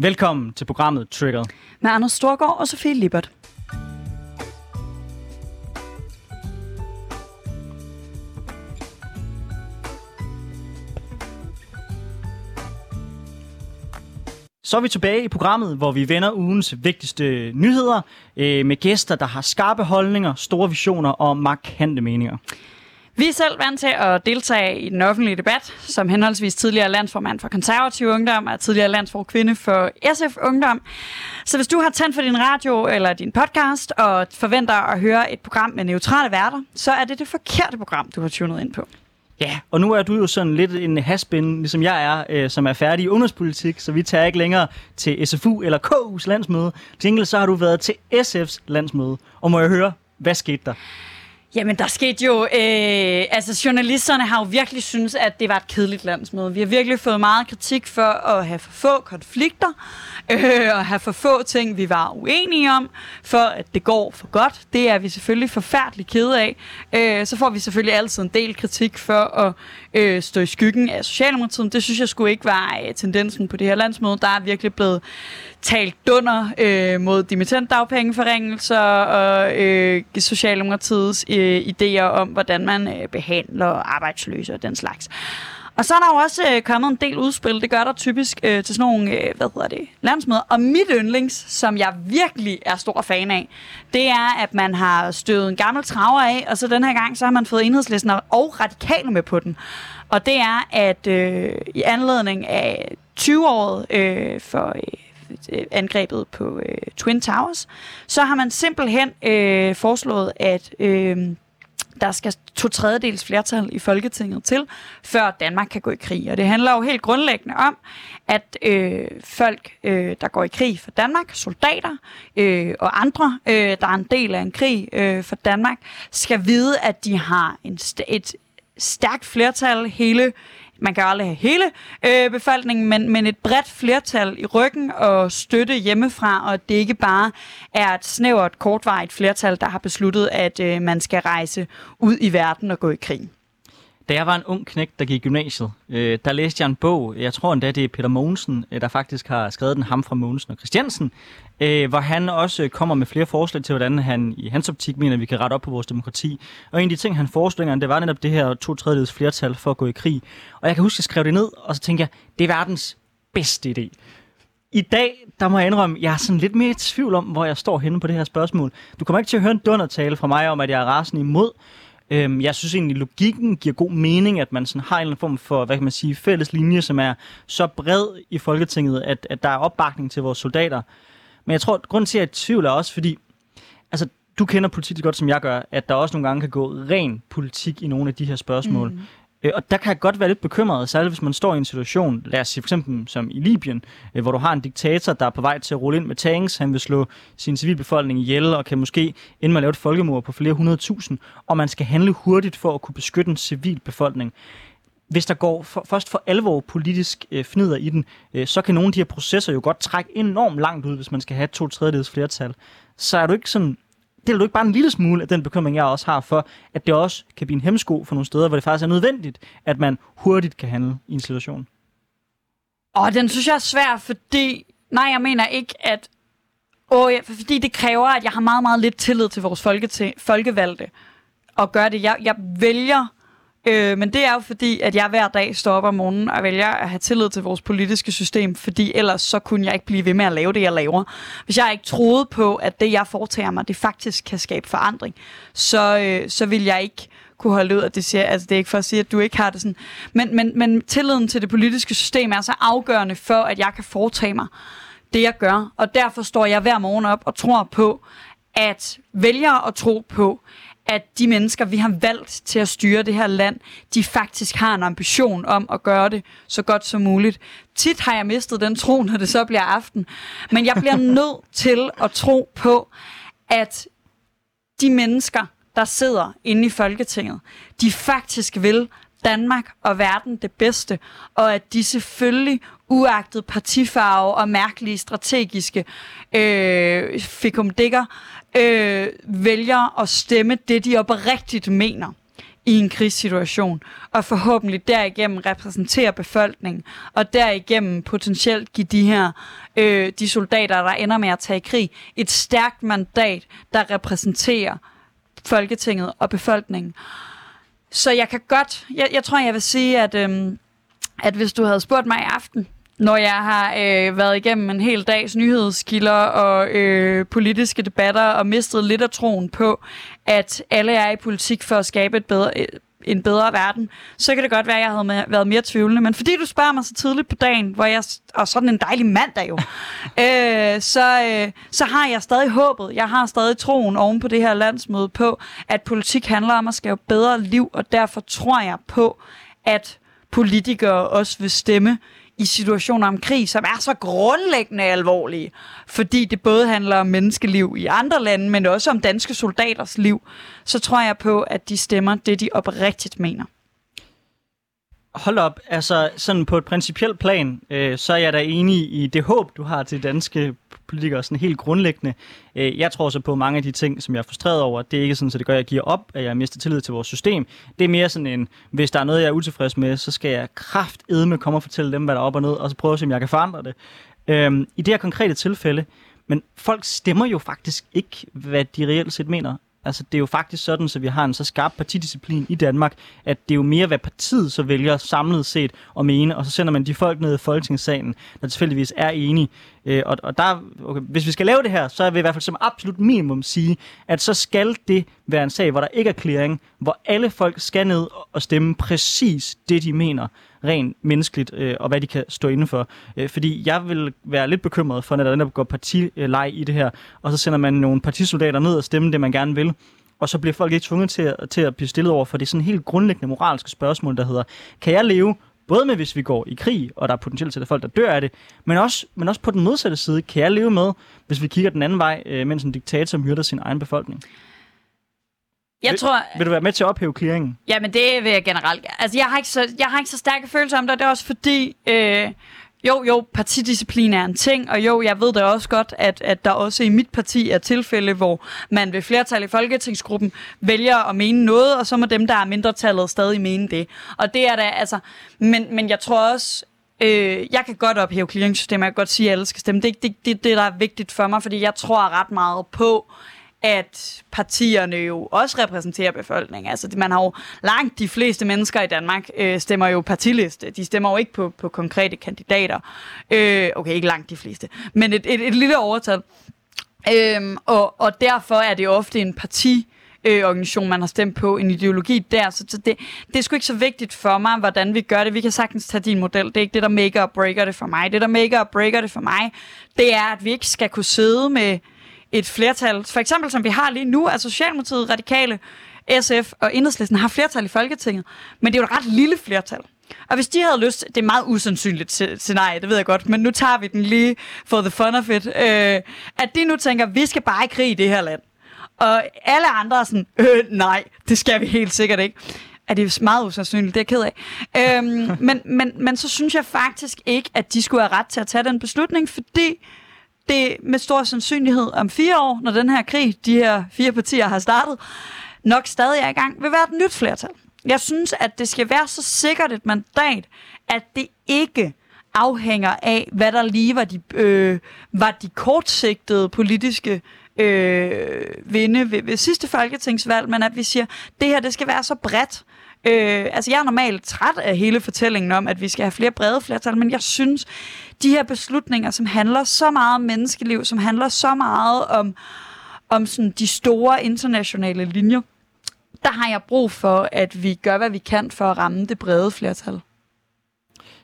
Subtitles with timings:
[0.00, 1.44] Velkommen til programmet Trigger.
[1.80, 3.30] Med Anders Storgård og Sofie Lippert.
[14.64, 18.00] Så er vi tilbage i programmet, hvor vi vender ugens vigtigste nyheder
[18.36, 22.36] øh, med gæster, der har skarpe holdninger, store visioner og markante meninger.
[23.18, 27.40] Vi er selv vant til at deltage i den offentlige debat, som henholdsvis tidligere landsformand
[27.40, 30.80] for konservativ ungdom og tidligere landsfor kvinde for SF Ungdom.
[31.44, 35.32] Så hvis du har tændt for din radio eller din podcast og forventer at høre
[35.32, 38.72] et program med neutrale værter, så er det det forkerte program, du har tunet ind
[38.72, 38.88] på.
[39.40, 42.66] Ja, og nu er du jo sådan lidt en haspin, ligesom jeg er, øh, som
[42.66, 46.72] er færdig i ungdomspolitik, så vi tager ikke længere til SFU eller KU's landsmøde.
[46.98, 50.62] Til enkelt så har du været til SF's landsmøde, og må jeg høre, hvad skete
[50.66, 50.74] der?
[51.54, 52.44] Jamen, der skete jo...
[52.44, 56.54] Øh, altså, journalisterne har jo virkelig synes, at det var et kedeligt landsmøde.
[56.54, 59.66] Vi har virkelig fået meget kritik for at have for få konflikter,
[60.30, 62.90] øh, og have for få ting, vi var uenige om,
[63.24, 64.60] for at det går for godt.
[64.72, 66.56] Det er vi selvfølgelig forfærdeligt kede af.
[66.92, 69.52] Øh, så får vi selvfølgelig altid en del kritik for at
[69.94, 71.72] øh, stå i skyggen af Socialdemokratiet.
[71.72, 74.18] Det synes jeg skulle ikke var øh, tendensen på det her landsmøde.
[74.20, 75.02] Der er virkelig blevet
[75.62, 83.66] talt dunder øh, mod dimittentdagpengeforringelser og øh, Socialdemokratiets øh, idéer om, hvordan man øh, behandler
[83.66, 85.08] arbejdsløse og den slags.
[85.78, 87.60] Og så er der jo også øh, kommet en del udspil.
[87.60, 90.40] Det gør der typisk øh, til sådan nogle, øh, hvad hedder det, landsmøder.
[90.48, 93.48] Og mit yndlings, som jeg virkelig er stor fan af,
[93.92, 97.18] det er, at man har støvet en gammel traver af, og så den her gang,
[97.18, 99.56] så har man fået enhedslisten og radikale med på den.
[100.08, 104.68] Og det er, at øh, i anledning af 20-året øh, for...
[104.68, 104.82] Øh,
[105.52, 107.68] øh, angrebet på øh, Twin Towers,
[108.06, 111.16] så har man simpelthen øh, foreslået, at øh,
[112.00, 114.66] der skal to tredjedels flertal i Folketinget til,
[115.02, 116.30] før Danmark kan gå i krig.
[116.30, 117.76] Og det handler jo helt grundlæggende om,
[118.28, 121.96] at øh, folk, øh, der går i krig for Danmark, soldater
[122.36, 125.78] øh, og andre, øh, der er en del af en krig øh, for Danmark,
[126.10, 128.34] skal vide, at de har en st- et
[128.78, 130.32] stærkt flertal hele
[130.78, 131.64] man kan aldrig have hele
[132.06, 136.94] øh, befolkningen, men, men et bredt flertal i ryggen og støtte hjemmefra, og det ikke
[136.94, 137.32] bare
[137.74, 141.66] er et snævert, kortvarigt flertal, der har besluttet, at øh, man skal rejse
[141.98, 143.30] ud i verden og gå i krig.
[144.08, 146.76] Da jeg var en ung knægt, der gik i gymnasiet, øh, der læste jeg en
[146.76, 150.02] bog, jeg tror endda det er Peter Mogensen, øh, der faktisk har skrevet den, ham
[150.02, 151.12] fra Mogensen og Christiansen,
[151.60, 154.96] øh, hvor han også øh, kommer med flere forslag til, hvordan han i hans optik
[154.96, 156.40] mener, at vi kan rette op på vores demokrati.
[156.70, 159.54] Og en af de ting, han foreslår, det var netop det her to tredjedels flertal
[159.54, 160.22] for at gå i krig.
[160.60, 162.08] Og jeg kan huske, at jeg skrev det ned, og så tænkte jeg,
[162.38, 162.96] det er verdens
[163.34, 163.88] bedste idé.
[164.72, 167.44] I dag, der må jeg indrømme, jeg er sådan lidt mere i tvivl om, hvor
[167.44, 168.72] jeg står henne på det her spørgsmål.
[169.00, 171.20] Du kommer ikke til at høre en dundertale fra mig om, at jeg er rasende
[171.20, 171.50] imod,
[172.10, 175.20] Øhm, jeg synes egentlig, logikken giver god mening, at man sådan har en eller anden
[175.20, 177.14] form for, hvad kan man sige, fælles linje, som er
[177.46, 180.82] så bred i Folketinget, at, at der er opbakning til vores soldater.
[181.44, 183.18] Men jeg tror, at grunden til, at jeg tvivler også, fordi
[183.92, 184.08] altså,
[184.38, 186.66] du kender politik så godt, som jeg gør, at der også nogle gange kan gå
[186.68, 188.90] ren politik i nogle af de her spørgsmål.
[188.90, 189.00] Mm.
[189.42, 191.64] Øh, og der kan jeg godt være lidt bekymret, særligt hvis man står i en
[191.64, 193.84] situation, lad os sige for eksempel som i Libyen,
[194.14, 196.16] øh, hvor du har en diktator, der er på vej til at rulle ind med
[196.16, 197.06] tanks, han vil slå
[197.36, 200.76] sin civilbefolkning ihjel, og kan måske ende med at lave et folkemord på flere hundrede
[200.76, 204.32] tusind, og man skal handle hurtigt for at kunne beskytte en civilbefolkning.
[205.08, 208.04] Hvis der går for, først for alvor politisk øh, fnider i den,
[208.34, 211.12] øh, så kan nogle af de her processer jo godt trække enormt langt ud, hvis
[211.12, 212.54] man skal have to tredjedels flertal.
[212.96, 213.76] Så er du ikke sådan
[214.28, 216.86] deler du ikke bare en lille smule af den bekymring, jeg også har for, at
[216.86, 219.78] det også kan blive en hemsko for nogle steder, hvor det faktisk er nødvendigt, at
[219.78, 221.66] man hurtigt kan handle i en situation?
[222.94, 224.74] Og den synes jeg er svær, fordi...
[224.90, 226.08] Nej, jeg mener ikke, at...
[226.90, 230.14] Åh, ja, fordi det kræver, at jeg har meget, meget lidt tillid til vores folke
[230.18, 230.90] folkevalgte
[231.56, 232.02] Og gøre det.
[232.02, 233.06] Jeg, jeg vælger
[233.68, 236.42] Øh, men det er jo fordi, at jeg hver dag står op om morgenen og
[236.42, 240.04] vælger at have tillid til vores politiske system, fordi ellers så kunne jeg ikke blive
[240.04, 241.04] ved med at lave det, jeg laver.
[241.44, 245.14] Hvis jeg ikke troede på, at det, jeg foretager mig, det faktisk kan skabe forandring,
[245.52, 247.08] så, øh, så vil jeg ikke
[247.38, 249.18] kunne holde ud, at det siger, altså det er ikke for at sige, at du
[249.18, 249.76] ikke har det sådan.
[250.12, 253.84] Men, men, men tilliden til det politiske system er så afgørende for, at jeg kan
[253.84, 254.46] foretage mig
[255.12, 255.72] det, jeg gør.
[255.76, 258.04] Og derfor står jeg hver morgen op og tror på,
[258.54, 260.40] at vælger at tro på,
[260.88, 263.60] at de mennesker, vi har valgt til at styre det her land,
[263.94, 267.38] de faktisk har en ambition om at gøre det så godt som muligt.
[267.74, 270.06] Tit har jeg mistet den tro, når det så bliver aften.
[270.52, 272.88] Men jeg bliver nødt til at tro på,
[273.50, 273.88] at
[274.80, 275.46] de mennesker,
[275.76, 277.40] der sidder inde i Folketinget,
[277.80, 278.88] de faktisk vil
[279.24, 280.98] Danmark og verden det bedste,
[281.34, 285.84] og at de selvfølgelig uagtet partifarve og mærkelige strategiske
[286.34, 288.04] øh, fikumdikker,
[288.56, 292.12] øh, vælger at stemme det, de oprigtigt mener
[292.66, 299.32] i en krigssituation, og forhåbentlig derigennem repræsentere befolkningen, og derigennem potentielt give de her
[299.76, 304.76] øh, de soldater, der ender med at tage i krig, et stærkt mandat, der repræsenterer
[305.46, 306.94] Folketinget og befolkningen.
[307.90, 310.58] Så jeg kan godt, jeg, jeg tror, jeg vil sige, at, øhm,
[311.22, 312.68] at hvis du havde spurgt mig i aften,
[312.98, 318.46] når jeg har øh, været igennem en hel dags nyhedskilder og øh, politiske debatter og
[318.46, 319.80] mistet lidt af troen på,
[320.26, 322.52] at alle er i politik for at skabe et bedre,
[323.04, 326.02] en bedre verden, så kan det godt være, at jeg havde med, været mere tvivlende.
[326.02, 328.02] Men fordi du spørger mig så tidligt på dagen, hvor jeg,
[328.34, 329.58] og sådan en dejlig mandag jo,
[330.24, 334.40] øh, så, øh, så har jeg stadig håbet, jeg har stadig troen oven på det
[334.40, 338.76] her landsmøde på, at politik handler om at skabe bedre liv, og derfor tror jeg
[338.86, 339.18] på,
[339.64, 339.98] at
[340.30, 341.98] politikere også vil stemme
[342.38, 345.52] i situationer om krig, som er så grundlæggende alvorlige,
[345.86, 350.22] fordi det både handler om menneskeliv i andre lande, men også om danske soldaters liv,
[350.64, 353.44] så tror jeg på, at de stemmer det, de oprigtigt mener.
[355.14, 359.06] Hold op, altså sådan på et principielt plan, øh, så er jeg da enig i
[359.06, 360.54] det håb, du har til danske
[360.88, 362.14] politikere, sådan helt grundlæggende.
[362.54, 364.82] Øh, jeg tror så på mange af de ting, som jeg er frustreret over.
[364.82, 366.80] Det er ikke sådan, at det gør, at jeg giver op, at jeg mister tillid
[366.80, 367.46] til vores system.
[367.78, 370.30] Det er mere sådan en, hvis der er noget, jeg er utilfreds med, så skal
[370.30, 371.02] jeg kraft
[371.40, 373.04] komme og fortælle dem, hvad der er op og ned, og så prøve at se,
[373.04, 373.74] om jeg kan forandre det.
[374.28, 375.84] Øh, I det her konkrete tilfælde,
[376.26, 379.56] men folk stemmer jo faktisk ikke, hvad de reelt set mener.
[379.84, 382.94] Altså, det er jo faktisk sådan, så vi har en så skarp partidisciplin i Danmark,
[383.24, 386.50] at det er jo mere, hvad partiet så vælger samlet set at mene, og så
[386.50, 389.48] sender man de folk ned i Folketingssalen, der tilfældigvis er enige.
[389.84, 392.20] Øh, og, og der, okay, hvis vi skal lave det her, så vil jeg i
[392.20, 393.76] hvert fald som absolut minimum sige,
[394.08, 397.60] at så skal det være en sag, hvor der ikke er clearing, hvor alle folk
[397.60, 400.28] skal ned og stemme præcis det, de mener
[400.64, 402.88] rent menneskeligt, øh, og hvad de kan stå inde for.
[403.16, 406.90] Øh, fordi jeg vil være lidt bekymret for, når der går partileg i det her,
[407.22, 409.72] og så sender man nogle partisoldater ned og stemme det, man gerne vil,
[410.18, 412.48] og så bliver folk ikke tvunget til at, til at blive stillet over for det
[412.48, 414.42] sådan helt grundlæggende moralske spørgsmål, der hedder,
[414.80, 415.34] kan jeg leve
[415.68, 417.88] både med, hvis vi går i krig, og der er potentielt til, at folk, der
[417.88, 418.32] dør af det,
[418.64, 420.92] men også, men også på den modsatte side, kan jeg leve med,
[421.26, 424.22] hvis vi kigger den anden vej, øh, mens en diktator myrder sin egen befolkning?
[425.82, 427.58] Jeg vil, tror, vil du være med til at ophæve clearingen?
[427.68, 428.86] Ja, men det vil jeg generelt.
[428.98, 431.08] Altså, jeg har ikke så, jeg har ikke så stærke følelser om det, det er
[431.08, 432.30] også fordi, øh,
[432.84, 436.44] jo, jo, partidisciplin er en ting, og jo, jeg ved da også godt, at, at
[436.44, 441.16] der også i mit parti er tilfælde, hvor man ved flertal i Folketingsgruppen vælger at
[441.16, 443.88] mene noget, og så må dem, der er mindretallet, stadig mene det.
[444.16, 444.98] Og det er da, altså,
[445.38, 446.64] men, men jeg tror også,
[447.00, 449.80] Øh, jeg kan godt ophæve clearingsystemet, jeg kan godt sige, at alle skal stemme.
[449.80, 452.66] Det er det, det, det, der er vigtigt for mig, fordi jeg tror ret meget
[452.66, 453.12] på,
[453.62, 456.70] at partierne jo også repræsenterer befolkningen.
[456.70, 457.32] Altså, man har jo
[457.62, 460.70] langt de fleste mennesker i Danmark øh, stemmer jo partiliste.
[460.70, 462.78] De stemmer jo ikke på, på konkrete kandidater.
[463.30, 466.22] Øh, okay, ikke langt de fleste, men et, et, et lille overtal.
[467.12, 469.86] Øh, og, og derfor er det ofte en parti
[470.24, 472.50] øh, organisation, man har stemt på, en ideologi der.
[472.50, 475.34] Så, så det, det er sgu ikke så vigtigt for mig, hvordan vi gør det.
[475.34, 476.46] Vi kan sagtens tage din model.
[476.46, 478.12] Det er ikke det, der make or breaker det for mig.
[478.12, 479.52] Det, der make or breaker det for mig,
[479.96, 481.78] det er, at vi ikke skal kunne sidde med
[482.32, 485.58] et flertal, for eksempel som vi har lige nu, altså Socialdemokratiet, Radikale,
[486.20, 488.24] SF og Enhedslisten har flertal i Folketinget,
[488.60, 489.80] men det er jo et ret lille flertal.
[490.30, 493.40] Og hvis de havde lyst, det er meget usandsynligt scenarie, det ved jeg godt, men
[493.40, 494.36] nu tager vi den lige
[494.66, 496.00] for the fun of it, øh,
[496.38, 498.40] at de nu tænker, vi skal bare i krig i det her land.
[498.98, 502.36] Og alle andre er sådan, øh, nej, det skal vi helt sikkert ikke.
[502.88, 504.32] Er det meget usandsynligt, det er jeg ked
[504.76, 504.98] af.
[504.98, 508.40] Øhm, men, men, men så synes jeg faktisk ikke, at de skulle have ret til
[508.40, 509.86] at tage den beslutning, fordi
[510.48, 514.48] det med stor sandsynlighed om fire år, når den her krig, de her fire partier
[514.48, 514.98] har startet,
[515.64, 517.50] nok stadig er i gang, vil være et nyt flertal.
[517.84, 520.44] Jeg synes, at det skal være så sikkert et mandat,
[520.88, 521.94] at det ikke
[522.34, 524.78] afhænger af, hvad der lige var de, øh,
[525.12, 527.22] var de kortsigtede politiske
[527.56, 531.86] øh, vinde ved, ved sidste folketingsvalg, men at vi siger, at det her det skal
[531.86, 532.64] være så bredt,
[533.06, 536.30] Øh, altså, jeg er normalt træt af hele fortællingen om, at vi skal have flere
[536.30, 537.66] brede flertal, men jeg synes,
[538.22, 542.34] de her beslutninger, som handler så meget om menneskeliv, som handler så meget om,
[543.08, 545.40] om sådan de store internationale linjer,
[546.22, 549.18] der har jeg brug for, at vi gør, hvad vi kan for at ramme det
[549.18, 550.00] brede flertal.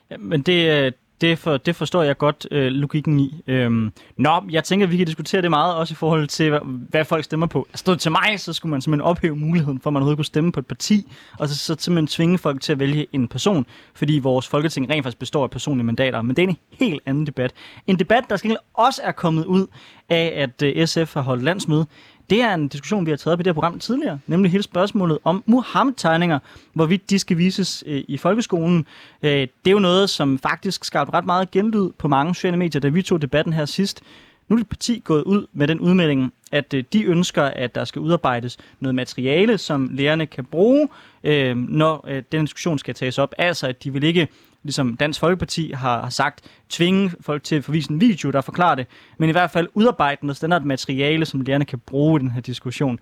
[0.09, 3.43] Ja, men det, øh, det, for, det forstår jeg godt øh, logikken i.
[3.47, 6.59] Øhm, nå, jeg tænker, at vi kan diskutere det meget, også i forhold til, hvad,
[6.89, 7.67] hvad folk stemmer på.
[7.69, 10.25] Altså, stod til mig, så skulle man simpelthen ophæve muligheden for, at man overhovedet kunne
[10.25, 13.65] stemme på et parti, og så, så simpelthen tvinge folk til at vælge en person,
[13.93, 16.21] fordi vores folketing rent faktisk består af personlige mandater.
[16.21, 17.51] Men det er en helt anden debat.
[17.87, 19.67] En debat, der skal også er kommet ud
[20.09, 21.85] af, at øh, SF har holdt landsmøde,
[22.29, 24.63] det er en diskussion, vi har taget op i det her program tidligere, nemlig hele
[24.63, 26.39] spørgsmålet om Muhammed-tegninger,
[26.73, 28.85] hvorvidt de skal vises øh, i folkeskolen.
[29.23, 32.81] Øh, det er jo noget, som faktisk skabte ret meget genlyd på mange sociale medier,
[32.81, 34.01] da vi tog debatten her sidst.
[34.47, 37.85] Nu er dit parti gået ud med den udmelding, at øh, de ønsker, at der
[37.85, 40.87] skal udarbejdes noget materiale, som lærerne kan bruge,
[41.23, 43.33] øh, når øh, den diskussion skal tages op.
[43.37, 44.27] Altså, at de vil ikke,
[44.65, 48.75] ligesom Dansk Folkeparti har, har sagt, tvinge folk til at forvise en video, der forklarer
[48.75, 52.31] det, men i hvert fald udarbejde noget standard materiale, som lærerne kan bruge i den
[52.31, 52.99] her diskussion.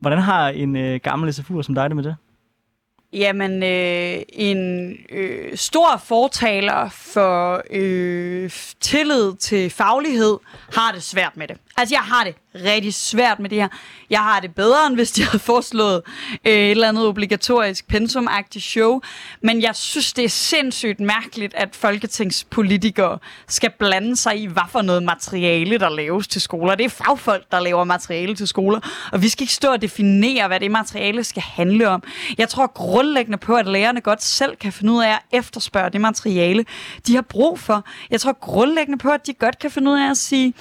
[0.00, 2.16] Hvordan har en øh, gammel SFU'er som dig det med det?
[3.12, 10.38] Jamen, øh, en øh, stor fortaler for øh, tillid til faglighed
[10.74, 11.56] har det svært med det.
[11.78, 13.68] Altså, jeg har det rigtig svært med det her.
[14.10, 16.02] Jeg har det bedre, end hvis de havde foreslået
[16.44, 19.00] øh, et eller andet obligatorisk pensumagtigt show.
[19.42, 23.18] Men jeg synes, det er sindssygt mærkeligt, at folketingspolitikere
[23.48, 26.74] skal blande sig i, hvad for noget materiale, der laves til skoler.
[26.74, 28.80] Det er fagfolk, der laver materiale til skoler.
[29.12, 32.02] Og vi skal ikke stå og definere, hvad det materiale skal handle om.
[32.38, 36.00] Jeg tror grundlæggende på, at lærerne godt selv kan finde ud af at efterspørge det
[36.00, 36.64] materiale,
[37.06, 37.84] de har brug for.
[38.10, 40.54] Jeg tror grundlæggende på, at de godt kan finde ud af at sige,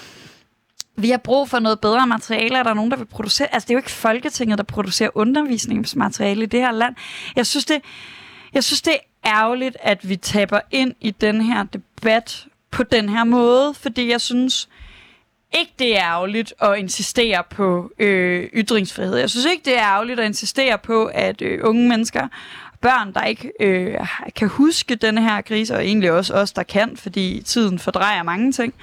[0.95, 3.53] vi har brug for noget bedre materiale, er der nogen, der vil producere...
[3.53, 6.95] Altså, det er jo ikke Folketinget, der producerer undervisningsmateriale i det her land.
[7.35, 7.81] Jeg synes, det,
[8.53, 13.09] jeg synes, det er ærgerligt, at vi taber ind i den her debat på den
[13.09, 14.69] her måde, fordi jeg synes
[15.59, 19.17] ikke, det er ærgerligt at insistere på øh, ytringsfrihed.
[19.17, 22.27] Jeg synes ikke, det er ærgerligt at insistere på, at øh, unge mennesker
[22.81, 23.95] børn, der ikke øh,
[24.35, 28.51] kan huske den her krise, og egentlig også os, der kan, fordi tiden fordrejer mange
[28.51, 28.73] ting,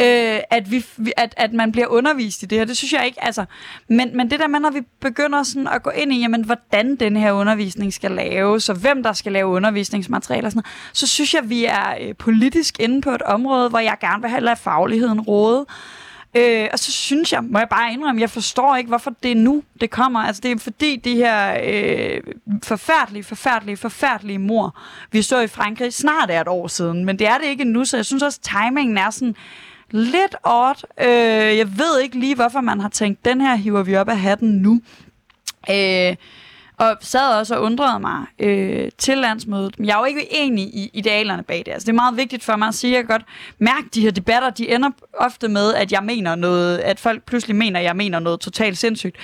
[0.00, 0.84] øh, at, vi,
[1.16, 2.64] at, at man bliver undervist i det her.
[2.64, 3.44] Det synes jeg ikke, altså,
[3.88, 6.96] men, men det der med, når vi begynder sådan at gå ind i, jamen, hvordan
[6.96, 11.06] den her undervisning skal laves, og hvem der skal lave undervisningsmateriale og sådan noget, så
[11.06, 14.42] synes jeg, vi er øh, politisk inde på et område, hvor jeg gerne vil have
[14.44, 15.66] lade fagligheden råde.
[16.34, 19.36] Øh, og så synes jeg, må jeg bare indrømme, jeg forstår ikke, hvorfor det er
[19.36, 20.20] nu, det kommer.
[20.20, 22.20] Altså det er fordi de her øh,
[22.62, 24.78] forfærdelige, forfærdelige, forfærdelige mor,
[25.12, 27.84] vi så i Frankrig, snart er et år siden, men det er det ikke nu,
[27.84, 29.36] så jeg synes også, timingen er sådan
[29.90, 30.82] lidt odd.
[31.00, 34.18] Øh, jeg ved ikke lige, hvorfor man har tænkt, den her hiver vi op af
[34.18, 34.80] hatten nu.
[35.70, 36.16] Øh,
[36.78, 39.78] og sad også og undrede mig øh, til landsmødet.
[39.78, 41.72] Men jeg er jo ikke enig i idealerne bag det.
[41.72, 43.22] Altså, det er meget vigtigt for mig at sige, at jeg godt
[43.58, 47.56] mærke, de her debatter, de ender ofte med, at jeg mener noget, at folk pludselig
[47.56, 49.16] mener, at jeg mener noget totalt sindssygt.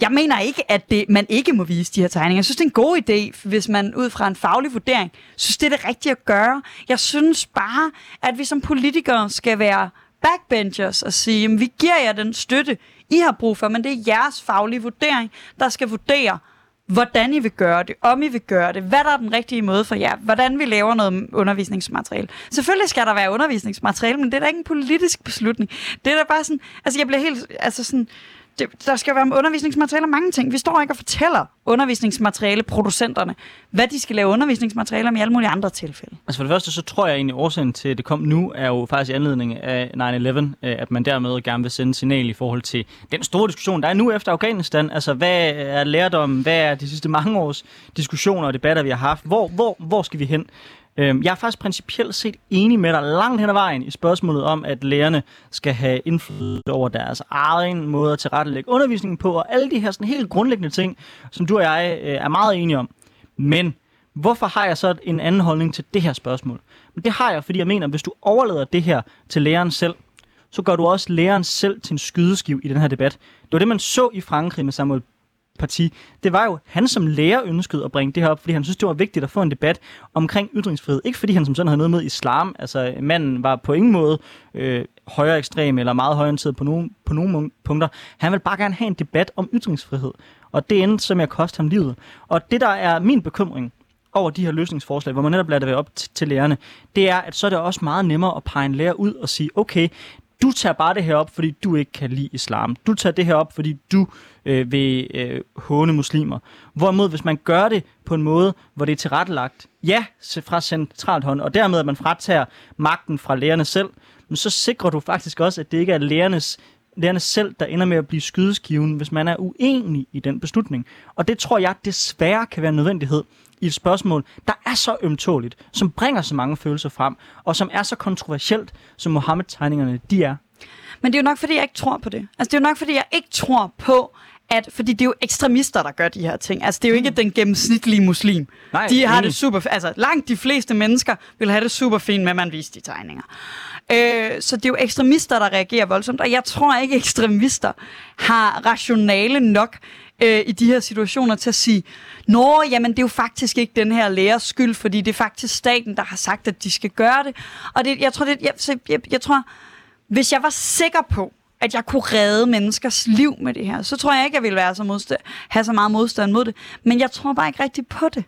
[0.00, 2.38] Jeg mener ikke, at det, man ikke må vise de her tegninger.
[2.38, 5.56] Jeg synes, det er en god idé, hvis man ud fra en faglig vurdering synes,
[5.56, 6.62] det er det rigtige at gøre.
[6.88, 7.90] Jeg synes bare,
[8.22, 9.90] at vi som politikere skal være
[10.22, 12.78] backbenchers og sige, at vi giver jer den støtte,
[13.10, 16.38] I har brug for, men det er jeres faglige vurdering, der skal vurdere,
[16.88, 19.62] hvordan I vil gøre det, om I vil gøre det, hvad der er den rigtige
[19.62, 22.28] måde for jer, hvordan vi laver noget undervisningsmateriale.
[22.50, 25.70] Selvfølgelig skal der være undervisningsmateriale, men det er da ikke en politisk beslutning.
[26.04, 28.08] Det er da bare sådan, altså jeg bliver helt, altså sådan,
[28.58, 30.52] det, der skal være undervisningsmateriale og mange ting.
[30.52, 33.34] Vi står ikke og fortæller undervisningsmateriale producenterne,
[33.70, 36.16] hvad de skal lave undervisningsmateriale om i alle mulige andre tilfælde.
[36.26, 38.52] Altså for det første, så tror jeg egentlig, at årsagen til, at det kom nu,
[38.54, 42.28] er jo faktisk i anledning af 9-11, øh, at man dermed gerne vil sende signal
[42.30, 44.90] i forhold til den store diskussion, der er nu efter Afghanistan.
[44.90, 47.64] Altså hvad er lærdom, hvad er de sidste mange års
[47.96, 49.24] diskussioner og debatter, vi har haft?
[49.24, 50.46] Hvor, hvor, hvor skal vi hen?
[50.98, 54.44] Øhm, jeg er faktisk principielt set enig med dig langt hen ad vejen i spørgsmålet
[54.44, 59.52] om, at lærerne skal have indflydelse over deres egen måde at tilrettelægge undervisningen på, og
[59.52, 60.96] alle de her sådan helt grundlæggende ting,
[61.30, 62.90] som du og jeg øh, er meget enige om.
[63.36, 63.74] Men
[64.14, 66.60] hvorfor har jeg så en anden holdning til det her spørgsmål?
[66.94, 69.70] Men det har jeg, fordi jeg mener, at hvis du overlader det her til læreren
[69.70, 69.94] selv,
[70.50, 73.12] så gør du også læreren selv til en skydeskiv i den her debat.
[73.42, 75.02] Det var det, man så i Frankrig med Samuel
[75.58, 78.64] parti, det var jo, han som lærer ønskede at bringe det her op, fordi han
[78.64, 79.80] synes, det var vigtigt at få en debat
[80.14, 81.00] omkring ytringsfrihed.
[81.04, 82.54] Ikke fordi han som sådan havde noget med islam.
[82.58, 84.18] Altså, manden var på ingen måde
[84.54, 87.88] øh, højere ekstrem eller meget højorienteret på nogle, på nogle punkter.
[88.18, 90.12] Han ville bare gerne have en debat om ytringsfrihed.
[90.52, 91.96] Og det endte som jeg koste ham livet.
[92.28, 93.72] Og det, der er min bekymring,
[94.12, 96.56] over de her løsningsforslag, hvor man netop lader det være op til lærerne,
[96.96, 99.28] det er, at så er det også meget nemmere at pege en lærer ud og
[99.28, 99.88] sige, okay,
[100.42, 102.76] du tager bare det her op, fordi du ikke kan lide islam.
[102.86, 104.06] Du tager det her op, fordi du
[104.44, 106.38] øh, vil øh, håne muslimer.
[106.74, 110.04] Hvorimod, hvis man gør det på en måde, hvor det er tilrettelagt, ja,
[110.42, 112.44] fra centralt hånd, og dermed at man fratager
[112.76, 113.88] magten fra lærerne selv,
[114.28, 116.58] men så sikrer du faktisk også, at det ikke er lærernes
[116.98, 120.86] lærerne selv, der ender med at blive skydeskiven, hvis man er uenig i den beslutning.
[121.14, 123.24] Og det tror jeg desværre kan være en nødvendighed
[123.60, 127.70] i et spørgsmål, der er så ømtåligt, som bringer så mange følelser frem, og som
[127.72, 130.36] er så kontroversielt, som Mohammed-tegningerne de er.
[131.02, 132.28] Men det er jo nok, fordi jeg ikke tror på det.
[132.38, 134.16] Altså, det er jo nok, fordi jeg ikke tror på,
[134.50, 136.64] at, fordi det er jo ekstremister, der gør de her ting.
[136.64, 137.16] Altså, det er jo ikke mm.
[137.16, 138.46] den gennemsnitlige muslim.
[138.72, 139.66] Nej, de har det super...
[139.66, 142.80] Altså, langt de fleste mennesker vil have det super fint med, at man viser de
[142.80, 143.22] tegninger.
[143.92, 147.72] Øh, så det er jo ekstremister, der reagerer voldsomt, og jeg tror ikke, ekstremister
[148.16, 149.78] har rationale nok
[150.22, 151.82] øh, i de her situationer til at sige,
[152.26, 155.54] Nå, jamen det er jo faktisk ikke den her lærers skyld, fordi det er faktisk
[155.54, 157.36] staten, der har sagt, at de skal gøre det.
[157.74, 159.42] Og det, jeg tror, det, jeg, jeg, jeg tror
[160.08, 163.96] hvis jeg var sikker på, at jeg kunne redde menneskers liv med det her, så
[163.96, 166.56] tror jeg ikke, jeg ville være så modstand, have så meget modstand mod det.
[166.84, 168.24] Men jeg tror bare ikke rigtigt på det.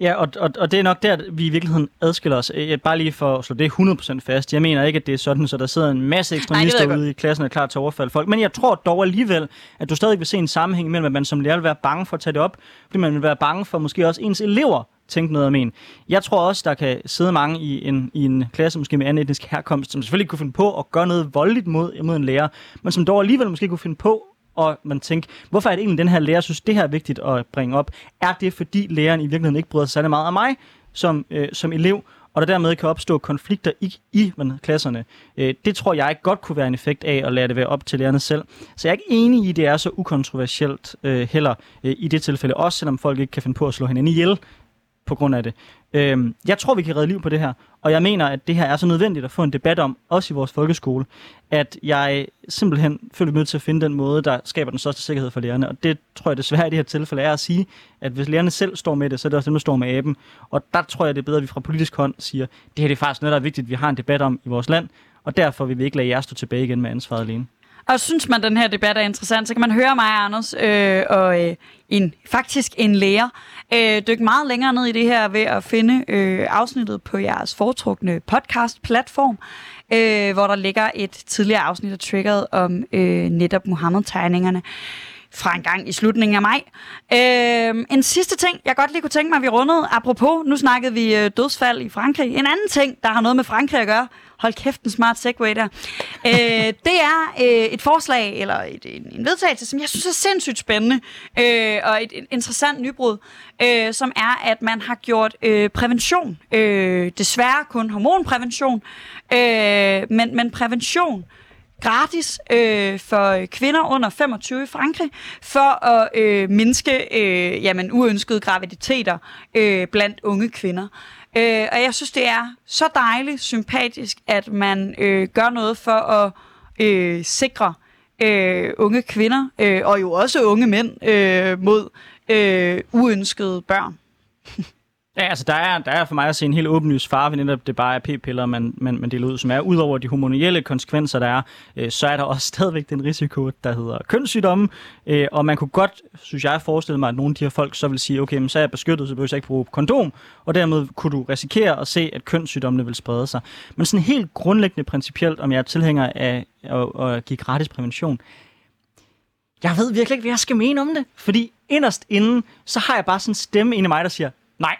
[0.00, 2.52] Ja, og, og, og det er nok der, vi i virkeligheden adskiller os.
[2.84, 4.52] Bare lige for at slå det 100% fast.
[4.52, 7.10] Jeg mener ikke, at det er sådan, så der sidder en masse ekstremister Nej, ude
[7.10, 8.28] i klassen og er klar til at overfalde folk.
[8.28, 9.48] Men jeg tror dog alligevel,
[9.78, 12.06] at du stadig vil se en sammenhæng mellem, at man som lærer vil være bange
[12.06, 14.84] for at tage det op, fordi man vil være bange for måske også ens elever
[15.10, 15.72] tænke noget om en.
[16.08, 19.22] Jeg tror også, der kan sidde mange i en, i en klasse, måske med anden
[19.22, 22.48] etnisk herkomst, som selvfølgelig kunne finde på at gøre noget voldeligt mod, mod en lærer,
[22.82, 24.29] men som dog alligevel måske kunne finde på
[24.66, 27.18] og man tænker, hvorfor er det egentlig, den her lærer synes, det her er vigtigt
[27.18, 27.90] at bringe op?
[28.20, 30.56] Er det, fordi læreren i virkeligheden ikke bryder sig særlig meget af mig
[30.92, 35.04] som, øh, som elev, og der dermed kan opstå konflikter i, i man, klasserne.
[35.36, 37.66] Øh, det tror jeg ikke godt kunne være en effekt af at lade det være
[37.66, 38.44] op til lærerne selv.
[38.76, 42.08] Så jeg er ikke enig i, at det er så ukontroversielt øh, heller øh, i
[42.08, 44.38] det tilfælde, også selvom folk ikke kan finde på at slå hinanden ihjel
[45.06, 45.54] på grund af det.
[45.92, 47.52] Øhm, jeg tror, vi kan redde liv på det her,
[47.82, 50.34] og jeg mener, at det her er så nødvendigt at få en debat om, også
[50.34, 51.04] i vores folkeskole,
[51.50, 55.02] at jeg simpelthen føler mig nødt til at finde den måde, der skaber den største
[55.02, 55.68] sikkerhed for lærerne.
[55.68, 57.66] Og det tror jeg desværre i det her tilfælde er at sige,
[58.00, 59.88] at hvis lærerne selv står med det, så er det også dem, der står med
[59.88, 60.16] aben.
[60.50, 62.88] Og der tror jeg, det er bedre, at vi fra politisk hånd siger, det her
[62.88, 64.68] det er faktisk noget, der er vigtigt, at vi har en debat om i vores
[64.68, 64.88] land,
[65.24, 67.46] og derfor vil vi ikke lade jer stå tilbage igen med ansvaret alene.
[67.90, 71.02] Og synes man, den her debat er interessant, så kan man høre mig, Anders, øh,
[71.10, 71.56] og øh,
[71.88, 73.28] en, faktisk en lærer,
[73.74, 77.54] øh, dykke meget længere ned i det her ved at finde øh, afsnittet på jeres
[77.54, 79.38] foretrukne podcast-platform,
[79.92, 84.62] øh, hvor der ligger et tidligere afsnit af Triggeret om øh, netop Mohammed-tegningerne
[85.34, 86.62] fra en gang i slutningen af maj.
[87.12, 90.56] Øh, en sidste ting, jeg godt lige kunne tænke mig, at vi rundede, apropos, nu
[90.56, 92.28] snakkede vi øh, dødsfald i Frankrig.
[92.28, 94.08] En anden ting, der har noget med Frankrig at gøre,
[94.40, 95.68] hold kæft en smart segway der,
[96.26, 100.12] øh, det er øh, et forslag, eller et, en, en vedtagelse, som jeg synes er
[100.12, 101.00] sindssygt spændende,
[101.38, 103.16] øh, og et, et interessant nybrud,
[103.62, 108.82] øh, som er, at man har gjort øh, prævention, øh, desværre kun hormonprævention,
[109.32, 111.24] øh, men, men prævention,
[111.80, 115.10] gratis øh, for kvinder under 25 i Frankrig,
[115.42, 119.18] for at øh, mindske øh, jamen, uønskede graviditeter
[119.56, 120.82] øh, blandt unge kvinder.
[120.82, 125.76] Øh, Øh, og jeg synes, det er så dejligt, sympatisk, at man øh, gør noget
[125.76, 126.32] for at
[126.80, 127.74] øh, sikre
[128.22, 131.88] øh, unge kvinder, øh, og jo også unge mænd, øh, mod
[132.28, 133.98] øh, uønskede børn.
[135.20, 137.36] Ja, altså der er, der er for mig at se en helt åbenlys fare ved
[137.36, 140.62] netop det bare er p-piller, man, man, man deler ud, som er udover de hormonielle
[140.62, 141.42] konsekvenser, der er,
[141.76, 144.68] øh, så er der også stadigvæk den risiko, der hedder kønssygdomme,
[145.06, 147.74] øh, og man kunne godt, synes jeg, forestille mig, at nogle af de her folk
[147.74, 150.12] så vil sige, okay, men så er jeg beskyttet, så behøver jeg ikke bruge kondom,
[150.44, 153.40] og dermed kunne du risikere at se, at kønssygdommene vil sprede sig.
[153.76, 158.20] Men sådan helt grundlæggende principielt, om jeg er tilhænger af at, at give gratis prævention,
[159.62, 162.94] jeg ved virkelig ikke, hvad jeg skal mene om det, fordi inderst inden, så har
[162.94, 164.76] jeg bare sådan en stemme inde i mig, der siger, nej,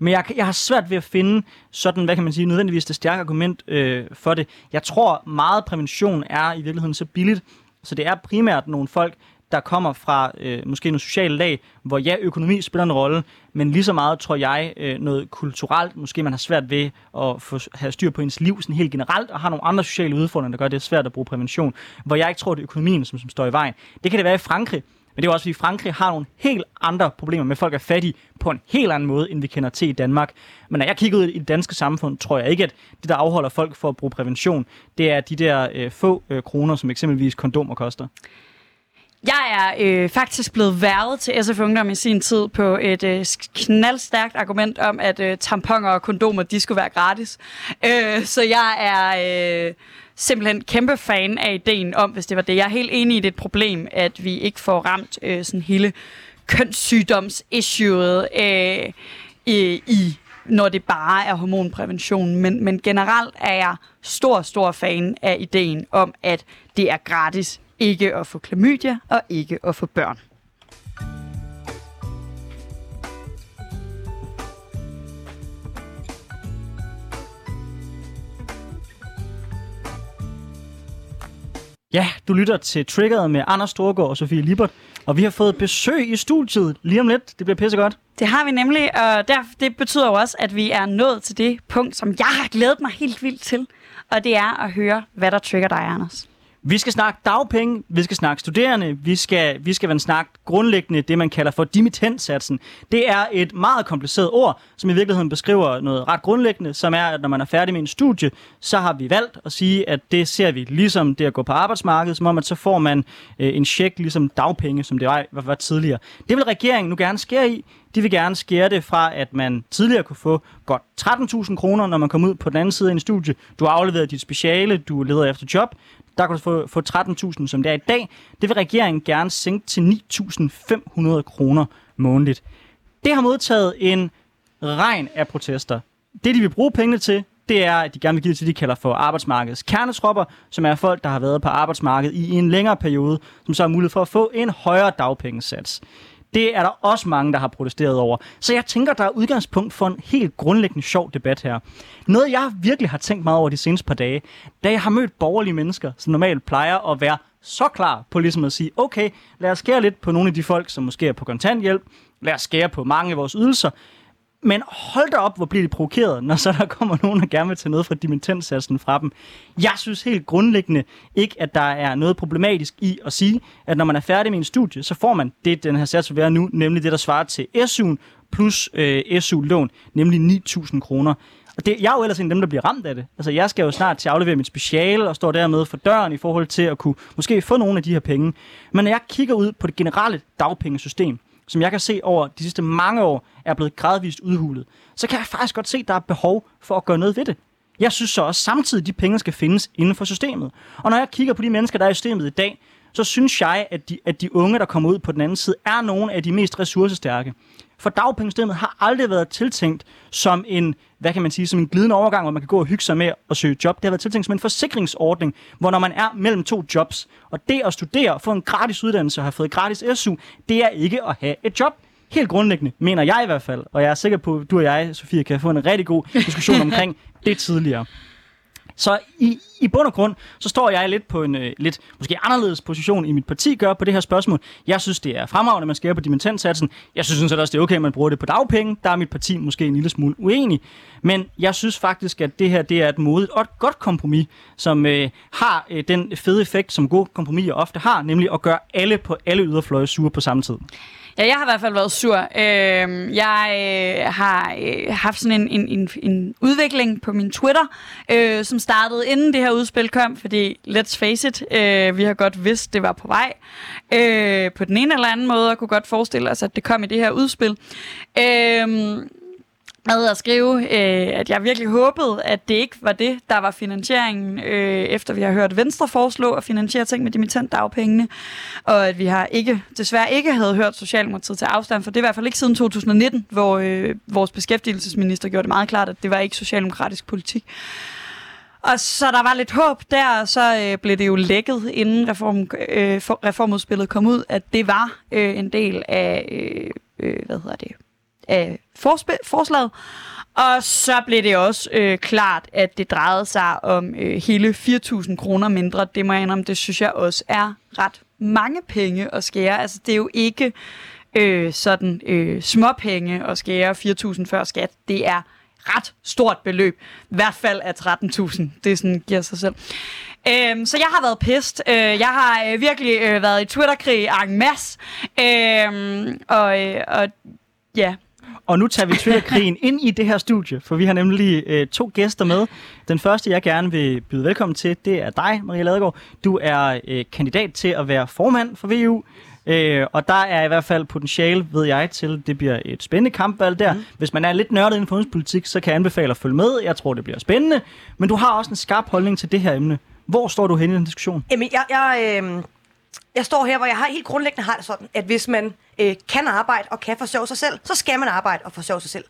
[0.00, 2.96] men jeg, jeg har svært ved at finde sådan, hvad kan man sige, nødvendigvis det
[2.96, 4.48] stærke argument øh, for det.
[4.72, 7.42] Jeg tror, meget prævention er i virkeligheden så billigt,
[7.82, 9.14] så det er primært nogle folk,
[9.52, 13.70] der kommer fra øh, måske nogle sociale lag, hvor ja, økonomi spiller en rolle, men
[13.70, 17.58] lige så meget tror jeg øh, noget kulturelt, måske man har svært ved at få,
[17.74, 20.64] have styr på ens liv sådan helt generelt, og har nogle andre sociale udfordringer, der
[20.64, 23.30] gør det svært at bruge prævention, hvor jeg ikke tror, det er økonomien, som, som
[23.30, 23.74] står i vejen.
[24.02, 24.82] Det kan det være i Frankrig,
[25.14, 27.78] men det er også, fordi Frankrig har nogle helt andre problemer med, at folk er
[27.78, 30.32] fattige på en helt anden måde, end vi kender til i Danmark.
[30.68, 33.14] Men når jeg kigger ud i det danske samfund, tror jeg ikke, at det, der
[33.14, 34.66] afholder folk for at bruge prævention,
[34.98, 38.06] det er de der øh, få øh, kroner, som eksempelvis kondomer koster.
[39.26, 43.24] Jeg er øh, faktisk blevet værvet til SF Ungdom i sin tid på et øh,
[43.54, 47.38] knaldstærkt argument om, at øh, tamponer og kondomer, de skulle være gratis.
[47.84, 49.66] Øh, så jeg er...
[49.66, 49.74] Øh,
[50.20, 52.56] simpelthen kæmpe fan af ideen om, hvis det var det.
[52.56, 55.92] Jeg er helt enig i det problem, at vi ikke får ramt øh, sådan hele
[56.46, 58.92] kønssygdoms-issueet øh,
[59.46, 62.36] i, i, når det bare er hormonprævention.
[62.36, 66.44] Men, men generelt er jeg stor, stor fan af ideen om, at
[66.76, 70.18] det er gratis ikke at få klamydia og ikke at få børn.
[81.94, 84.70] Ja, du lytter til Triggeret med Anders Storgård og Sofie Libert,
[85.06, 87.38] og vi har fået besøg i studiet lige om lidt.
[87.38, 87.98] Det bliver pissegodt.
[88.18, 91.38] Det har vi nemlig, og der, det betyder jo også, at vi er nået til
[91.38, 93.66] det punkt, som jeg har glædet mig helt vildt til,
[94.10, 96.28] og det er at høre, hvad der trigger dig, Anders.
[96.62, 101.18] Vi skal snakke dagpenge, vi skal snakke studerende, vi skal, vi skal snakke grundlæggende det,
[101.18, 102.60] man kalder for dimittentsatsen.
[102.92, 107.04] Det er et meget kompliceret ord, som i virkeligheden beskriver noget ret grundlæggende, som er,
[107.04, 110.00] at når man er færdig med en studie, så har vi valgt at sige, at
[110.10, 113.04] det ser vi ligesom det at gå på arbejdsmarkedet, som om at så får man
[113.38, 115.98] øh, en check ligesom dagpenge, som det var, var tidligere.
[116.28, 117.64] Det vil regeringen nu gerne skære i.
[117.94, 121.96] De vil gerne skære det fra, at man tidligere kunne få godt 13.000 kroner, når
[121.96, 123.34] man kom ud på den anden side af en studie.
[123.58, 125.74] Du har afleveret dit speciale, du leder efter job.
[126.18, 128.08] Der kan du få, få 13.000, som det er i dag.
[128.40, 131.64] Det vil regeringen gerne sænke til 9.500 kroner
[131.96, 132.42] månedligt.
[133.04, 134.10] Det har modtaget en
[134.62, 135.80] regn af protester.
[136.24, 138.46] Det, de vil bruge pengene til, det er, at de gerne vil give det til,
[138.46, 142.50] de kalder for arbejdsmarkedets kernetropper, som er folk, der har været på arbejdsmarkedet i en
[142.50, 145.80] længere periode, som så har mulighed for at få en højere dagpengesats.
[146.34, 148.16] Det er der også mange, der har protesteret over.
[148.40, 151.58] Så jeg tænker, der er udgangspunkt for en helt grundlæggende sjov debat her.
[152.06, 154.22] Noget, jeg virkelig har tænkt meget over de seneste par dage,
[154.64, 158.44] da jeg har mødt borgerlige mennesker, som normalt plejer at være så klar på ligesom
[158.44, 161.12] at sige, okay, lad os skære lidt på nogle af de folk, som måske er
[161.12, 161.82] på kontanthjælp,
[162.20, 163.70] lad os skære på mange af vores ydelser,
[164.42, 167.48] men hold da op, hvor bliver de provokeret, når så der kommer nogen, der gerne
[167.48, 169.12] vil tage noget fra dimittensatsen fra dem.
[169.62, 173.84] Jeg synes helt grundlæggende ikke, at der er noget problematisk i at sige, at når
[173.84, 176.30] man er færdig med en studie, så får man det, den her sats vil være
[176.30, 177.96] nu, nemlig det, der svarer til SU'en
[178.32, 181.14] plus øh, SU-lån, nemlig 9.000 kroner.
[181.56, 183.06] Og det, jeg er jo ellers en af dem, der bliver ramt af det.
[183.18, 186.12] Altså, jeg skal jo snart til at aflevere mit speciale og står dermed for døren
[186.12, 188.32] i forhold til at kunne måske få nogle af de her penge.
[188.72, 191.18] Men når jeg kigger ud på det generelle dagpengesystem,
[191.50, 195.18] som jeg kan se over de sidste mange år, er blevet gradvist udhulet, så kan
[195.18, 197.36] jeg faktisk godt se, at der er behov for at gøre noget ved det.
[197.80, 200.50] Jeg synes så også samtidig, at de penge skal findes inden for systemet.
[200.76, 202.60] Og når jeg kigger på de mennesker, der er i systemet i dag,
[202.92, 205.56] så synes jeg, at de, at de unge, der kommer ud på den anden side,
[205.66, 207.34] er nogle af de mest ressourcestærke.
[207.80, 211.94] For dagpengesystemet har aldrig været tiltænkt som en, hvad kan man sige, som en glidende
[211.94, 213.76] overgang, hvor man kan gå og hygge sig med at søge job.
[213.76, 217.48] Det har været tiltænkt som en forsikringsordning, hvor når man er mellem to jobs, og
[217.48, 220.16] det at studere, få en gratis uddannelse og have fået gratis SU,
[220.48, 221.72] det er ikke at have et job.
[222.12, 224.64] Helt grundlæggende, mener jeg i hvert fald, og jeg er sikker på, at du og
[224.64, 227.84] jeg, Sofie, kan få en rigtig god diskussion omkring det tidligere.
[228.80, 232.16] Så i, i bund og grund, så står jeg lidt på en øh, lidt måske
[232.22, 234.40] anderledes position i mit parti gør på det her spørgsmål.
[234.66, 236.70] Jeg synes, det er fremragende, at man skærer på dimensionssatsen.
[236.94, 238.76] Jeg synes sådan også, det er okay, at man bruger det på dagpenge.
[238.84, 240.60] Der er mit parti måske en lille smule uenig.
[241.02, 244.26] Men jeg synes faktisk, at det her det er et modigt og et godt kompromis,
[244.56, 248.58] som øh, har øh, den fede effekt, som gode kompromiser ofte har, nemlig at gøre
[248.74, 250.56] alle på alle yderfløje sure på samme tid.
[251.20, 252.16] Ja, jeg har i hvert fald været sur.
[252.16, 253.46] Øh, jeg
[253.98, 257.66] øh, har øh, haft sådan en, en, en, en udvikling på min Twitter,
[258.10, 262.14] øh, som startede inden det her udspil kom, fordi let's face it, øh, vi har
[262.14, 263.32] godt vidst, det var på vej.
[263.94, 266.84] Øh, på den ene eller anden måde, og kunne godt forestille os, at det kom
[266.84, 267.56] i det her udspil.
[268.18, 268.98] Øh,
[269.86, 273.50] med at skrive, øh, at jeg virkelig håbede, at det ikke var det, der var
[273.50, 278.08] finansieringen, øh, efter vi har hørt Venstre foreslå at finansiere ting med dimittentdagpengene,
[278.64, 282.00] og at vi har ikke, desværre ikke havde hørt Socialdemokratiet til afstand, for det er
[282.00, 285.96] i hvert fald ikke siden 2019, hvor øh, vores beskæftigelsesminister gjorde det meget klart, at
[286.02, 287.44] det var ikke socialdemokratisk politik.
[288.62, 292.08] Og så der var lidt håb der, og så øh, blev det jo lækket, inden
[292.08, 292.38] reform,
[292.68, 297.56] øh, reformudspillet kom ud, at det var øh, en del af, øh, øh, hvad hedder
[297.56, 297.72] det,
[298.30, 298.60] af
[299.22, 299.70] forslaget.
[300.34, 305.16] Og så blev det også øh, klart, at det drejede sig om øh, hele 4.000
[305.16, 305.86] kroner mindre.
[305.94, 309.60] Det må jeg indrømme, det synes jeg også er ret mange penge at skære.
[309.60, 310.52] Altså det er jo ikke
[311.16, 313.70] øh, sådan øh, småpenge at skære
[314.14, 314.70] 4.000 før skat.
[314.88, 315.22] Det er
[315.62, 316.80] ret stort beløb.
[317.10, 318.42] I hvert fald af 13.000.
[318.64, 319.54] Det sådan giver sig selv.
[320.28, 321.62] Øhm, så jeg har været pist.
[321.68, 324.78] Øh, jeg har øh, virkelig øh, været i Twitter-krig en masse.
[325.20, 327.08] Øhm, og, øh, og
[327.76, 327.94] ja,
[328.46, 331.66] og nu tager vi Twitter-krigen ind i det her studie, for vi har nemlig øh,
[331.66, 332.46] to gæster med.
[332.88, 335.96] Den første, jeg gerne vil byde velkommen til, det er dig, Maria Ladegaard.
[336.24, 339.02] Du er øh, kandidat til at være formand for VU.
[339.46, 343.10] Øh, og der er i hvert fald potentiale, ved jeg, til det bliver et spændende
[343.10, 343.72] kampvalg der.
[343.72, 343.84] Mm.
[343.98, 346.60] Hvis man er lidt nørdet inden for politik, så kan jeg anbefale at følge med.
[346.62, 347.60] Jeg tror, det bliver spændende.
[347.98, 349.78] Men du har også en skarp holdning til det her emne.
[350.06, 351.24] Hvor står du henne i den diskussion?
[351.30, 352.42] Jamen, jeg, jeg, øh,
[353.14, 355.96] jeg står her, hvor jeg har helt grundlæggende har det sådan, at hvis man øh,
[356.08, 359.04] kan arbejde og kan forsørge sig selv, så skal man arbejde og forsørge sig selv.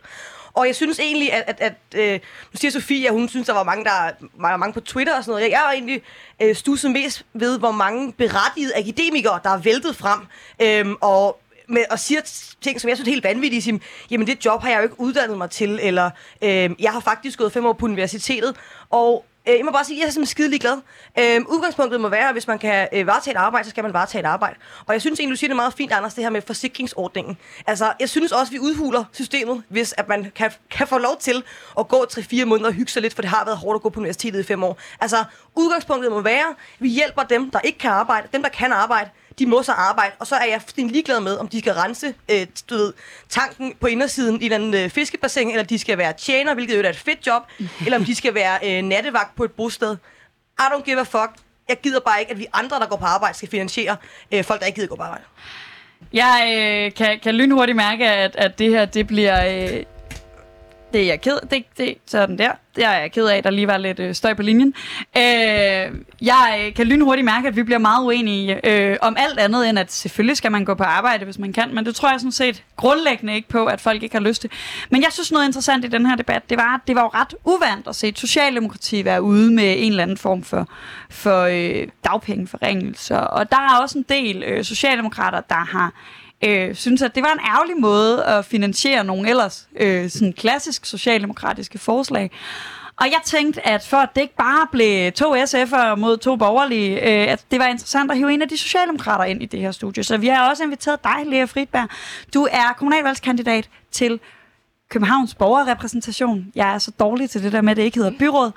[0.52, 2.20] Og jeg synes egentlig, at, at, at øh,
[2.52, 5.24] nu siger Sofie, at hun synes, der var mange, der var mange på Twitter og
[5.24, 5.50] sådan noget.
[5.50, 6.02] Jeg er egentlig
[6.42, 10.20] øh, stusset mest ved, hvor mange berettigede akademikere, der er væltet frem.
[10.62, 12.20] Øh, og med, og siger
[12.60, 13.62] ting, som jeg synes er helt vanvittige.
[13.62, 13.78] Siger,
[14.10, 16.10] Jamen, det job har jeg jo ikke uddannet mig til, eller
[16.42, 18.56] øh, jeg har faktisk gået fem år på universitetet.
[18.90, 20.78] Og Øh, jeg må bare sige, at jeg er simpelthen skidelig glad.
[21.18, 23.92] Øh, udgangspunktet må være, at hvis man kan øh, varetage et arbejde, så skal man
[23.92, 24.56] varetage et arbejde.
[24.86, 27.38] Og jeg synes egentlig, du siger det meget fint, Anders, det her med forsikringsordningen.
[27.66, 31.16] Altså, jeg synes også, at vi udhuler systemet, hvis at man kan, kan få lov
[31.20, 31.42] til
[31.78, 33.88] at gå 3-4 måneder og hygge sig lidt, for det har været hårdt at gå
[33.88, 34.78] på universitetet i 5 år.
[35.00, 35.24] Altså,
[35.56, 39.10] udgangspunktet må være, at vi hjælper dem, der ikke kan arbejde, dem, der kan arbejde,
[39.40, 42.14] de må så arbejde, og så er jeg fuldstændig ligeglad med, om de skal rense
[42.31, 42.92] øh, du ved,
[43.29, 46.88] tanken på indersiden i en øh, fiskebassin, eller de skal være tjener, hvilket jo er
[46.88, 47.42] et fedt job,
[47.85, 49.96] eller om de skal være øh, nattevagt på et bosted.
[50.59, 51.31] I don't give a fuck.
[51.68, 53.96] Jeg gider bare ikke, at vi andre, der går på arbejde, skal finansiere
[54.33, 55.24] øh, folk, der ikke gider gå på arbejde.
[56.12, 59.64] Jeg øh, kan, kan lynhurtigt mærke, at, at det her, det bliver...
[59.76, 59.83] Øh,
[60.92, 62.53] det er jeg ked det, det, sådan der.
[62.76, 64.74] Det er jeg ked af, der lige var lidt øh, støj på linjen.
[65.16, 65.22] Øh,
[66.22, 69.79] jeg øh, kan lynhurtigt mærke, at vi bliver meget uenige øh, om alt andet, end
[69.79, 71.74] at selvfølgelig skal man gå på arbejde, hvis man kan.
[71.74, 74.50] Men det tror jeg sådan set grundlæggende ikke på, at folk ikke har lyst til.
[74.90, 77.09] Men jeg synes noget interessant i den her debat, det var, at det var jo
[77.09, 80.68] ret uvandt at se et socialdemokrati være ude med en eller anden form for,
[81.11, 83.18] for øh, dagpengeforringelser.
[83.18, 85.92] Og der er også en del øh, socialdemokrater, der har
[86.44, 90.85] øh, synes, at det var en ærgerlig måde at finansiere nogle ellers øh, sådan klassisk
[90.87, 92.31] socialdemokratiske forslag.
[92.96, 97.00] Og jeg tænkte, at for at det ikke bare blev to SF'er mod to borgerlige,
[97.00, 99.72] øh, at det var interessant at hive en af de socialdemokrater ind i det her
[99.72, 100.05] studie.
[100.05, 101.88] Så vi har også inviteret dig, Lea Fridberg.
[102.35, 104.20] Du er kommunalvalgskandidat til
[104.88, 106.46] Københavns borgerrepræsentation.
[106.55, 108.53] Jeg er så dårlig til det der med, at det ikke hedder byråd.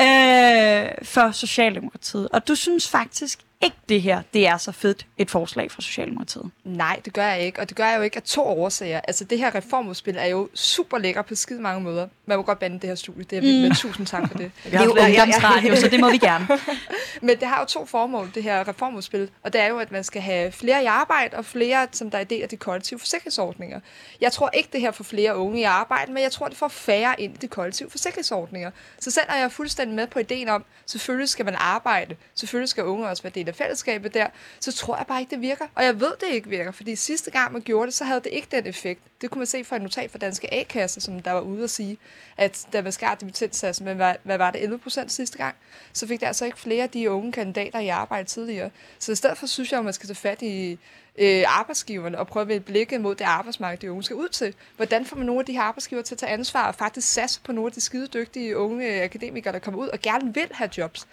[0.00, 2.28] Øh, for Socialdemokratiet.
[2.28, 6.50] Og du synes faktisk ikke det her, det er så fedt et forslag fra Socialdemokratiet.
[6.64, 9.00] Nej, det gør jeg ikke, og det gør jeg jo ikke af to årsager.
[9.00, 12.08] Altså, det her reformudspil er jo super lækker på skide mange måder.
[12.26, 13.68] Man må godt bande det her studie, det er mm.
[13.68, 14.50] med tusind tak for det.
[14.64, 16.48] Det er jo ungdomsradio, så det må vi gerne.
[17.22, 20.04] Men det har jo to formål, det her reformudspil, og det er jo, at man
[20.04, 23.80] skal have flere i arbejde, og flere, som der er del af de kollektive forsikringsordninger.
[24.20, 26.68] Jeg tror ikke, det her får flere unge i arbejde, men jeg tror, det får
[26.68, 28.70] færre ind i de kollektive forsikringsordninger.
[29.00, 32.84] Så selv er jeg fuldstændig med på ideen om, selvfølgelig skal man arbejde, selvfølgelig skal
[32.84, 34.26] unge også være del af fællesskabet der,
[34.60, 35.64] så tror jeg bare ikke, det virker.
[35.74, 38.32] Og jeg ved, det ikke virker, fordi sidste gang man gjorde det, så havde det
[38.32, 39.00] ikke den effekt.
[39.20, 41.70] Det kunne man se fra et notat fra Danske A-kasser, som der var ude at
[41.70, 41.98] sige,
[42.36, 45.54] at da man skar dimittenssatsen med, hvad, hvad var det, 11 procent sidste gang,
[45.92, 48.70] så fik der altså ikke flere af de unge kandidater i arbejde tidligere.
[48.98, 50.78] Så i stedet for synes jeg, at man skal tage fat i
[51.18, 54.54] øh, arbejdsgiverne og prøve at blikket mod det arbejdsmarked, de unge skal ud til.
[54.76, 57.40] Hvordan får man nogle af de her arbejdsgiver til at tage ansvar og faktisk satse
[57.44, 60.70] på nogle af de skide dygtige unge akademikere, der kommer ud og gerne vil have
[60.78, 61.06] jobs?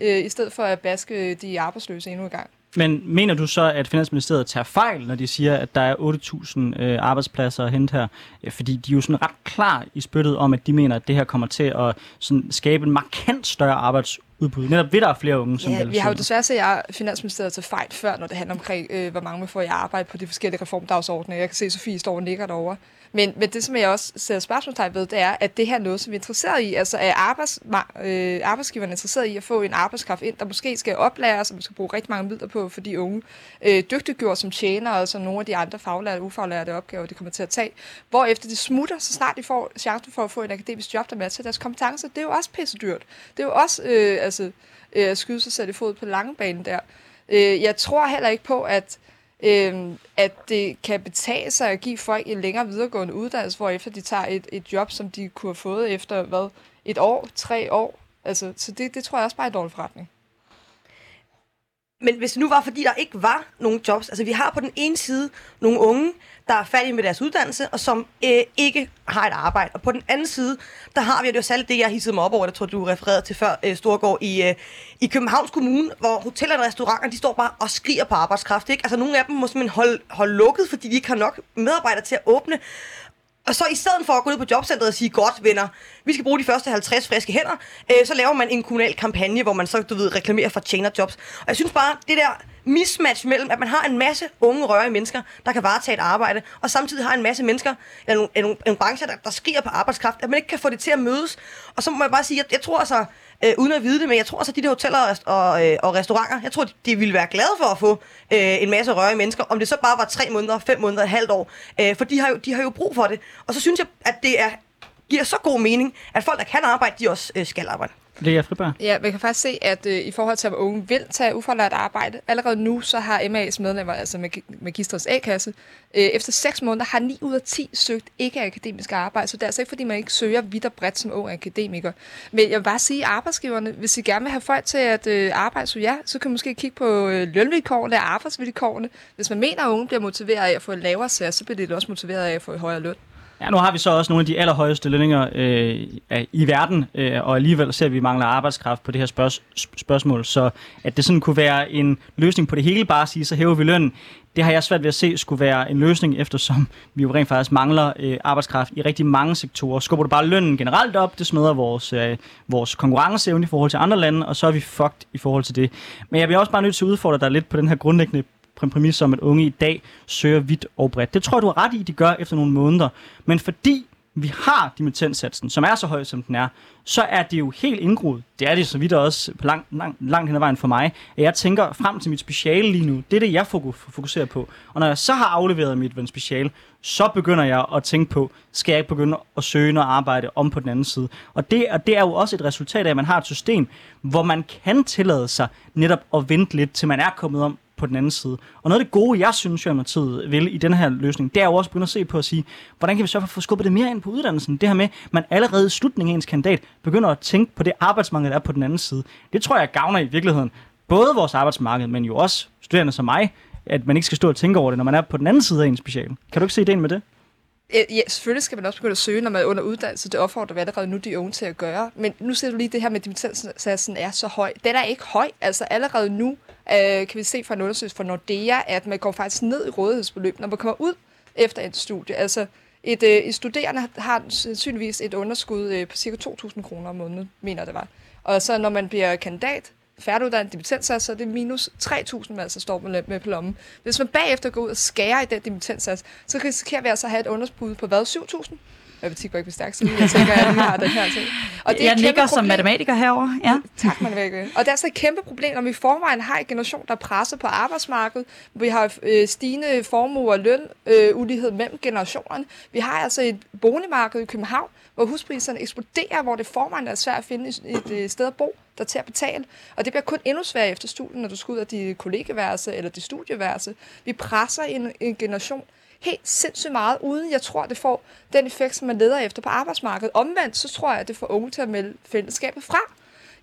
[0.00, 2.50] Øh, i stedet for at baske de arbejdsløse endnu en gang.
[2.76, 6.82] Men mener du så, at Finansministeriet tager fejl, når de siger, at der er 8.000
[6.82, 8.06] øh, arbejdspladser at hente her?
[8.50, 11.16] Fordi de er jo sådan ret klar i spyttet om, at de mener, at det
[11.16, 14.68] her kommer til at sådan, skabe en markant større arbejdsudbud.
[14.68, 17.62] Netop ved der er flere unge, som ja, vi har jo desværre set Finansministeriet til
[17.62, 20.26] fejl før, når det handler omkring, øh, hvor mange man får i arbejde på de
[20.26, 21.40] forskellige reformdagsordninger.
[21.40, 22.76] Jeg kan se, at Sofie står og nikker derovre.
[23.16, 25.78] Men, men det, som jeg også ser spørgsmålstegn ved, det er, at det her er
[25.78, 26.74] noget, som vi er interesseret i.
[26.74, 27.58] Altså er arbejds,
[28.04, 31.62] øh, arbejdsgiverne interesseret i at få en arbejdskraft ind, der måske skal oplæres, som man
[31.62, 33.22] skal bruge rigtig mange midler på for de unge.
[33.62, 37.06] Øh, dygtiggjort som tjener, og altså som nogle af de andre faglærte og ufaglærte opgaver,
[37.06, 37.70] de kommer til at tage.
[38.10, 41.10] Hvor efter de smutter, så snart de får chancen for at få en akademisk job,
[41.10, 43.02] der matcher deres kompetencer, det er jo også pisse dyrt.
[43.36, 44.42] Det er jo også øh, altså,
[44.92, 46.78] øh, at skyde sig selv i fod på lange bane der.
[47.28, 48.98] Øh, jeg tror heller ikke på, at
[49.42, 53.90] øh, at det kan betale sig at give folk en længere videregående uddannelse, hvor efter
[53.90, 56.48] de tager et, et job, som de kunne have fået efter hvad,
[56.84, 57.98] et år, tre år.
[58.24, 60.10] Altså, så det, det tror jeg også bare er en dårlig forretning.
[62.00, 64.60] Men hvis det nu var, fordi der ikke var nogen jobs, altså vi har på
[64.60, 65.30] den ene side
[65.60, 66.12] nogle unge,
[66.48, 69.70] der er færdige med deres uddannelse, og som øh, ikke har et arbejde.
[69.74, 70.56] Og på den anden side,
[70.94, 72.66] der har vi, og det var særligt det, jeg hissede mig op over, det tror
[72.66, 74.54] du refererede til før, øh, Storgård, i, øh,
[75.00, 78.68] i Københavns Kommune, hvor hoteller og restauranter, de står bare og skriger på arbejdskraft.
[78.68, 78.84] Ikke?
[78.84, 82.04] Altså nogle af dem må simpelthen holde, holde lukket, fordi de ikke har nok medarbejdere
[82.04, 82.58] til at åbne.
[83.46, 85.68] Og så i stedet for at gå ud på jobcentret og sige, godt venner,
[86.04, 87.56] vi skal bruge de første 50 friske hænder,
[87.92, 91.14] øh, så laver man en kommunal kampagne, hvor man så, du ved, reklamerer for tjenerjobs.
[91.40, 94.90] Og jeg synes bare, det der mismatch mellem, at man har en masse unge, rørige
[94.90, 97.74] mennesker, der kan varetage et arbejde, og samtidig har en masse mennesker,
[98.06, 100.70] eller nogle, nogle, nogle brancher, der, der skriger på arbejdskraft, at man ikke kan få
[100.70, 101.36] det til at mødes.
[101.76, 103.04] Og så må jeg bare sige, at jeg tror altså,
[103.44, 105.66] øh, uden at vide det, men jeg tror altså, at de der hoteller og, og,
[105.66, 107.90] øh, og restauranter, jeg tror, de, de ville være glade for at få
[108.32, 111.08] øh, en masse rørige mennesker, om det så bare var tre måneder, fem måneder, et
[111.08, 111.50] halvt år.
[111.80, 113.20] Øh, for de har, jo, de har jo brug for det.
[113.46, 114.50] Og så synes jeg, at det er,
[115.10, 117.92] giver så god mening, at folk, der kan arbejde, de også øh, skal arbejde.
[118.20, 118.72] Lea Friberg?
[118.80, 121.72] Ja, man kan faktisk se, at øh, i forhold til, at unge vil tage ufaglært
[121.72, 124.28] arbejde, allerede nu så har MA's medlemmer, altså
[124.60, 125.54] Magisters A-kasse,
[125.94, 129.42] øh, efter 6 måneder har 9 ud af 10 søgt ikke akademisk arbejde, så det
[129.42, 131.92] er altså ikke, fordi man ikke søger vidt og bredt som ung akademiker.
[132.32, 135.06] Men jeg vil bare sige, at arbejdsgiverne, hvis I gerne vil have folk til at
[135.06, 138.88] øh, arbejde så ja, så kan man måske kigge på øh, lønvilkårene og arbejdsvilkårene.
[139.16, 141.56] Hvis man mener, at unge bliver motiveret af at få en lavere sats, så bliver
[141.56, 142.94] det også motiveret af at få en højere løn.
[143.40, 145.86] Ja, nu har vi så også nogle af de allerhøjeste lønninger øh,
[146.32, 149.42] i verden, øh, og alligevel ser vi, at vi mangler arbejdskraft på det her spørg-
[149.76, 150.24] spørgsmål.
[150.24, 150.50] Så
[150.84, 153.54] at det sådan kunne være en løsning på det hele, bare at sige, så hæver
[153.54, 153.92] vi lønnen,
[154.36, 157.28] det har jeg svært ved at se skulle være en løsning, eftersom vi jo rent
[157.28, 159.80] faktisk mangler øh, arbejdskraft i rigtig mange sektorer.
[159.80, 162.16] Skubber du bare lønnen generelt op, det smadrer vores, øh,
[162.48, 165.56] vores konkurrenceevne i forhold til andre lande, og så er vi fucked i forhold til
[165.56, 165.70] det.
[166.10, 168.24] Men jeg bliver også bare nødt til at udfordre dig lidt på den her grundlæggende
[168.56, 171.14] præmis om, at unge i dag søger vidt og bredt.
[171.14, 172.88] Det tror jeg, du har ret i, de gør efter nogle måneder.
[173.24, 173.86] Men fordi
[174.18, 176.48] vi har dimittenssatsen, som er så høj, som den er,
[176.84, 178.22] så er det jo helt indgroet.
[178.38, 180.92] Det er det så vidt også på lang, lang, langt hen ad vejen for mig,
[181.16, 183.02] at jeg tænker frem til mit speciale lige nu.
[183.10, 184.48] Det er det, jeg fokuserer på.
[184.74, 188.72] Og når jeg så har afleveret mit speciale, så begynder jeg at tænke på, skal
[188.72, 191.08] jeg ikke begynde at søge noget arbejde om på den anden side.
[191.34, 193.68] Og det, og det er jo også et resultat af, at man har et system,
[194.00, 197.86] hvor man kan tillade sig netop at vente lidt, til man er kommet om på
[197.86, 198.38] den anden side.
[198.62, 201.46] Og noget af det gode, jeg synes, Socialdemokratiet vil i den her løsning, det er
[201.46, 202.44] jo også at begynde at se på at sige,
[202.78, 204.56] hvordan kan vi så få skubbet det mere ind på uddannelsen?
[204.56, 207.62] Det her med, at man allerede i slutningen af ens kandidat begynder at tænke på
[207.62, 209.02] det arbejdsmarked, der er på den anden side.
[209.32, 210.50] Det tror jeg gavner i virkeligheden
[210.88, 213.34] både vores arbejdsmarked, men jo også studerende som mig,
[213.66, 215.42] at man ikke skal stå og tænke over det, når man er på den anden
[215.42, 216.06] side af en special.
[216.06, 217.02] Kan du ikke se ideen med det?
[217.74, 220.08] Ja, selvfølgelig skal man også begynde at søge, når man er under uddannelse.
[220.08, 221.90] Det opfordrer vi allerede nu de unge til at gøre.
[221.94, 223.04] Men nu ser du lige, det her med, at
[223.96, 224.52] er så høj.
[224.64, 225.30] Den er ikke høj.
[225.40, 226.36] Altså allerede nu
[226.72, 229.70] øh, kan vi se fra en undersøgelse fra Nordea, at man går faktisk ned i
[229.70, 230.94] rådighedsbeløb, når man kommer ud
[231.34, 232.16] efter et studie.
[232.16, 232.46] Altså
[232.82, 236.10] et, øh, et studerende har sandsynligvis et underskud øh, på ca.
[236.10, 237.88] 2.000 kroner om måneden, mener det var.
[238.24, 242.60] Og så når man bliver kandidat, færdiguddannet dimittensats, så er det minus 3.000, man altså
[242.60, 243.56] står med, med på lommen.
[243.82, 247.10] Hvis man bagefter går ud og skærer i den dimittensats, så risikerer vi altså at
[247.10, 248.02] have et underskud på hvad?
[248.02, 248.56] 7.000?
[249.02, 251.26] matematik var ikke stærk, så jeg tænker, at lige har den her ting.
[251.66, 253.38] Og det er jeg nikker som matematiker herover.
[253.44, 253.60] Ja.
[253.76, 254.42] Tak, matematiker.
[254.42, 256.94] Og det er altså et kæmpe problem, når vi i forvejen har en generation, der
[256.94, 258.26] er presset på arbejdsmarkedet.
[258.54, 262.44] Vi har øh, stigende formue og løn, øh, ulighed mellem generationerne.
[262.72, 267.18] Vi har altså et boligmarked i København, hvor huspriserne eksploderer, hvor det forvejen er svært
[267.18, 269.44] at finde et, et øh, sted at bo, der til at betale.
[269.76, 272.74] Og det bliver kun endnu sværere efter studien, når du skal ud af dit kollegeværelse
[272.74, 273.74] eller dit studieværelse.
[274.04, 275.62] Vi presser en, en generation
[276.00, 279.48] helt sindssygt meget, uden jeg tror, det får den effekt, som man leder efter på
[279.48, 280.10] arbejdsmarkedet.
[280.14, 282.78] Omvendt, så tror jeg, at det får unge til at melde fællesskabet fra.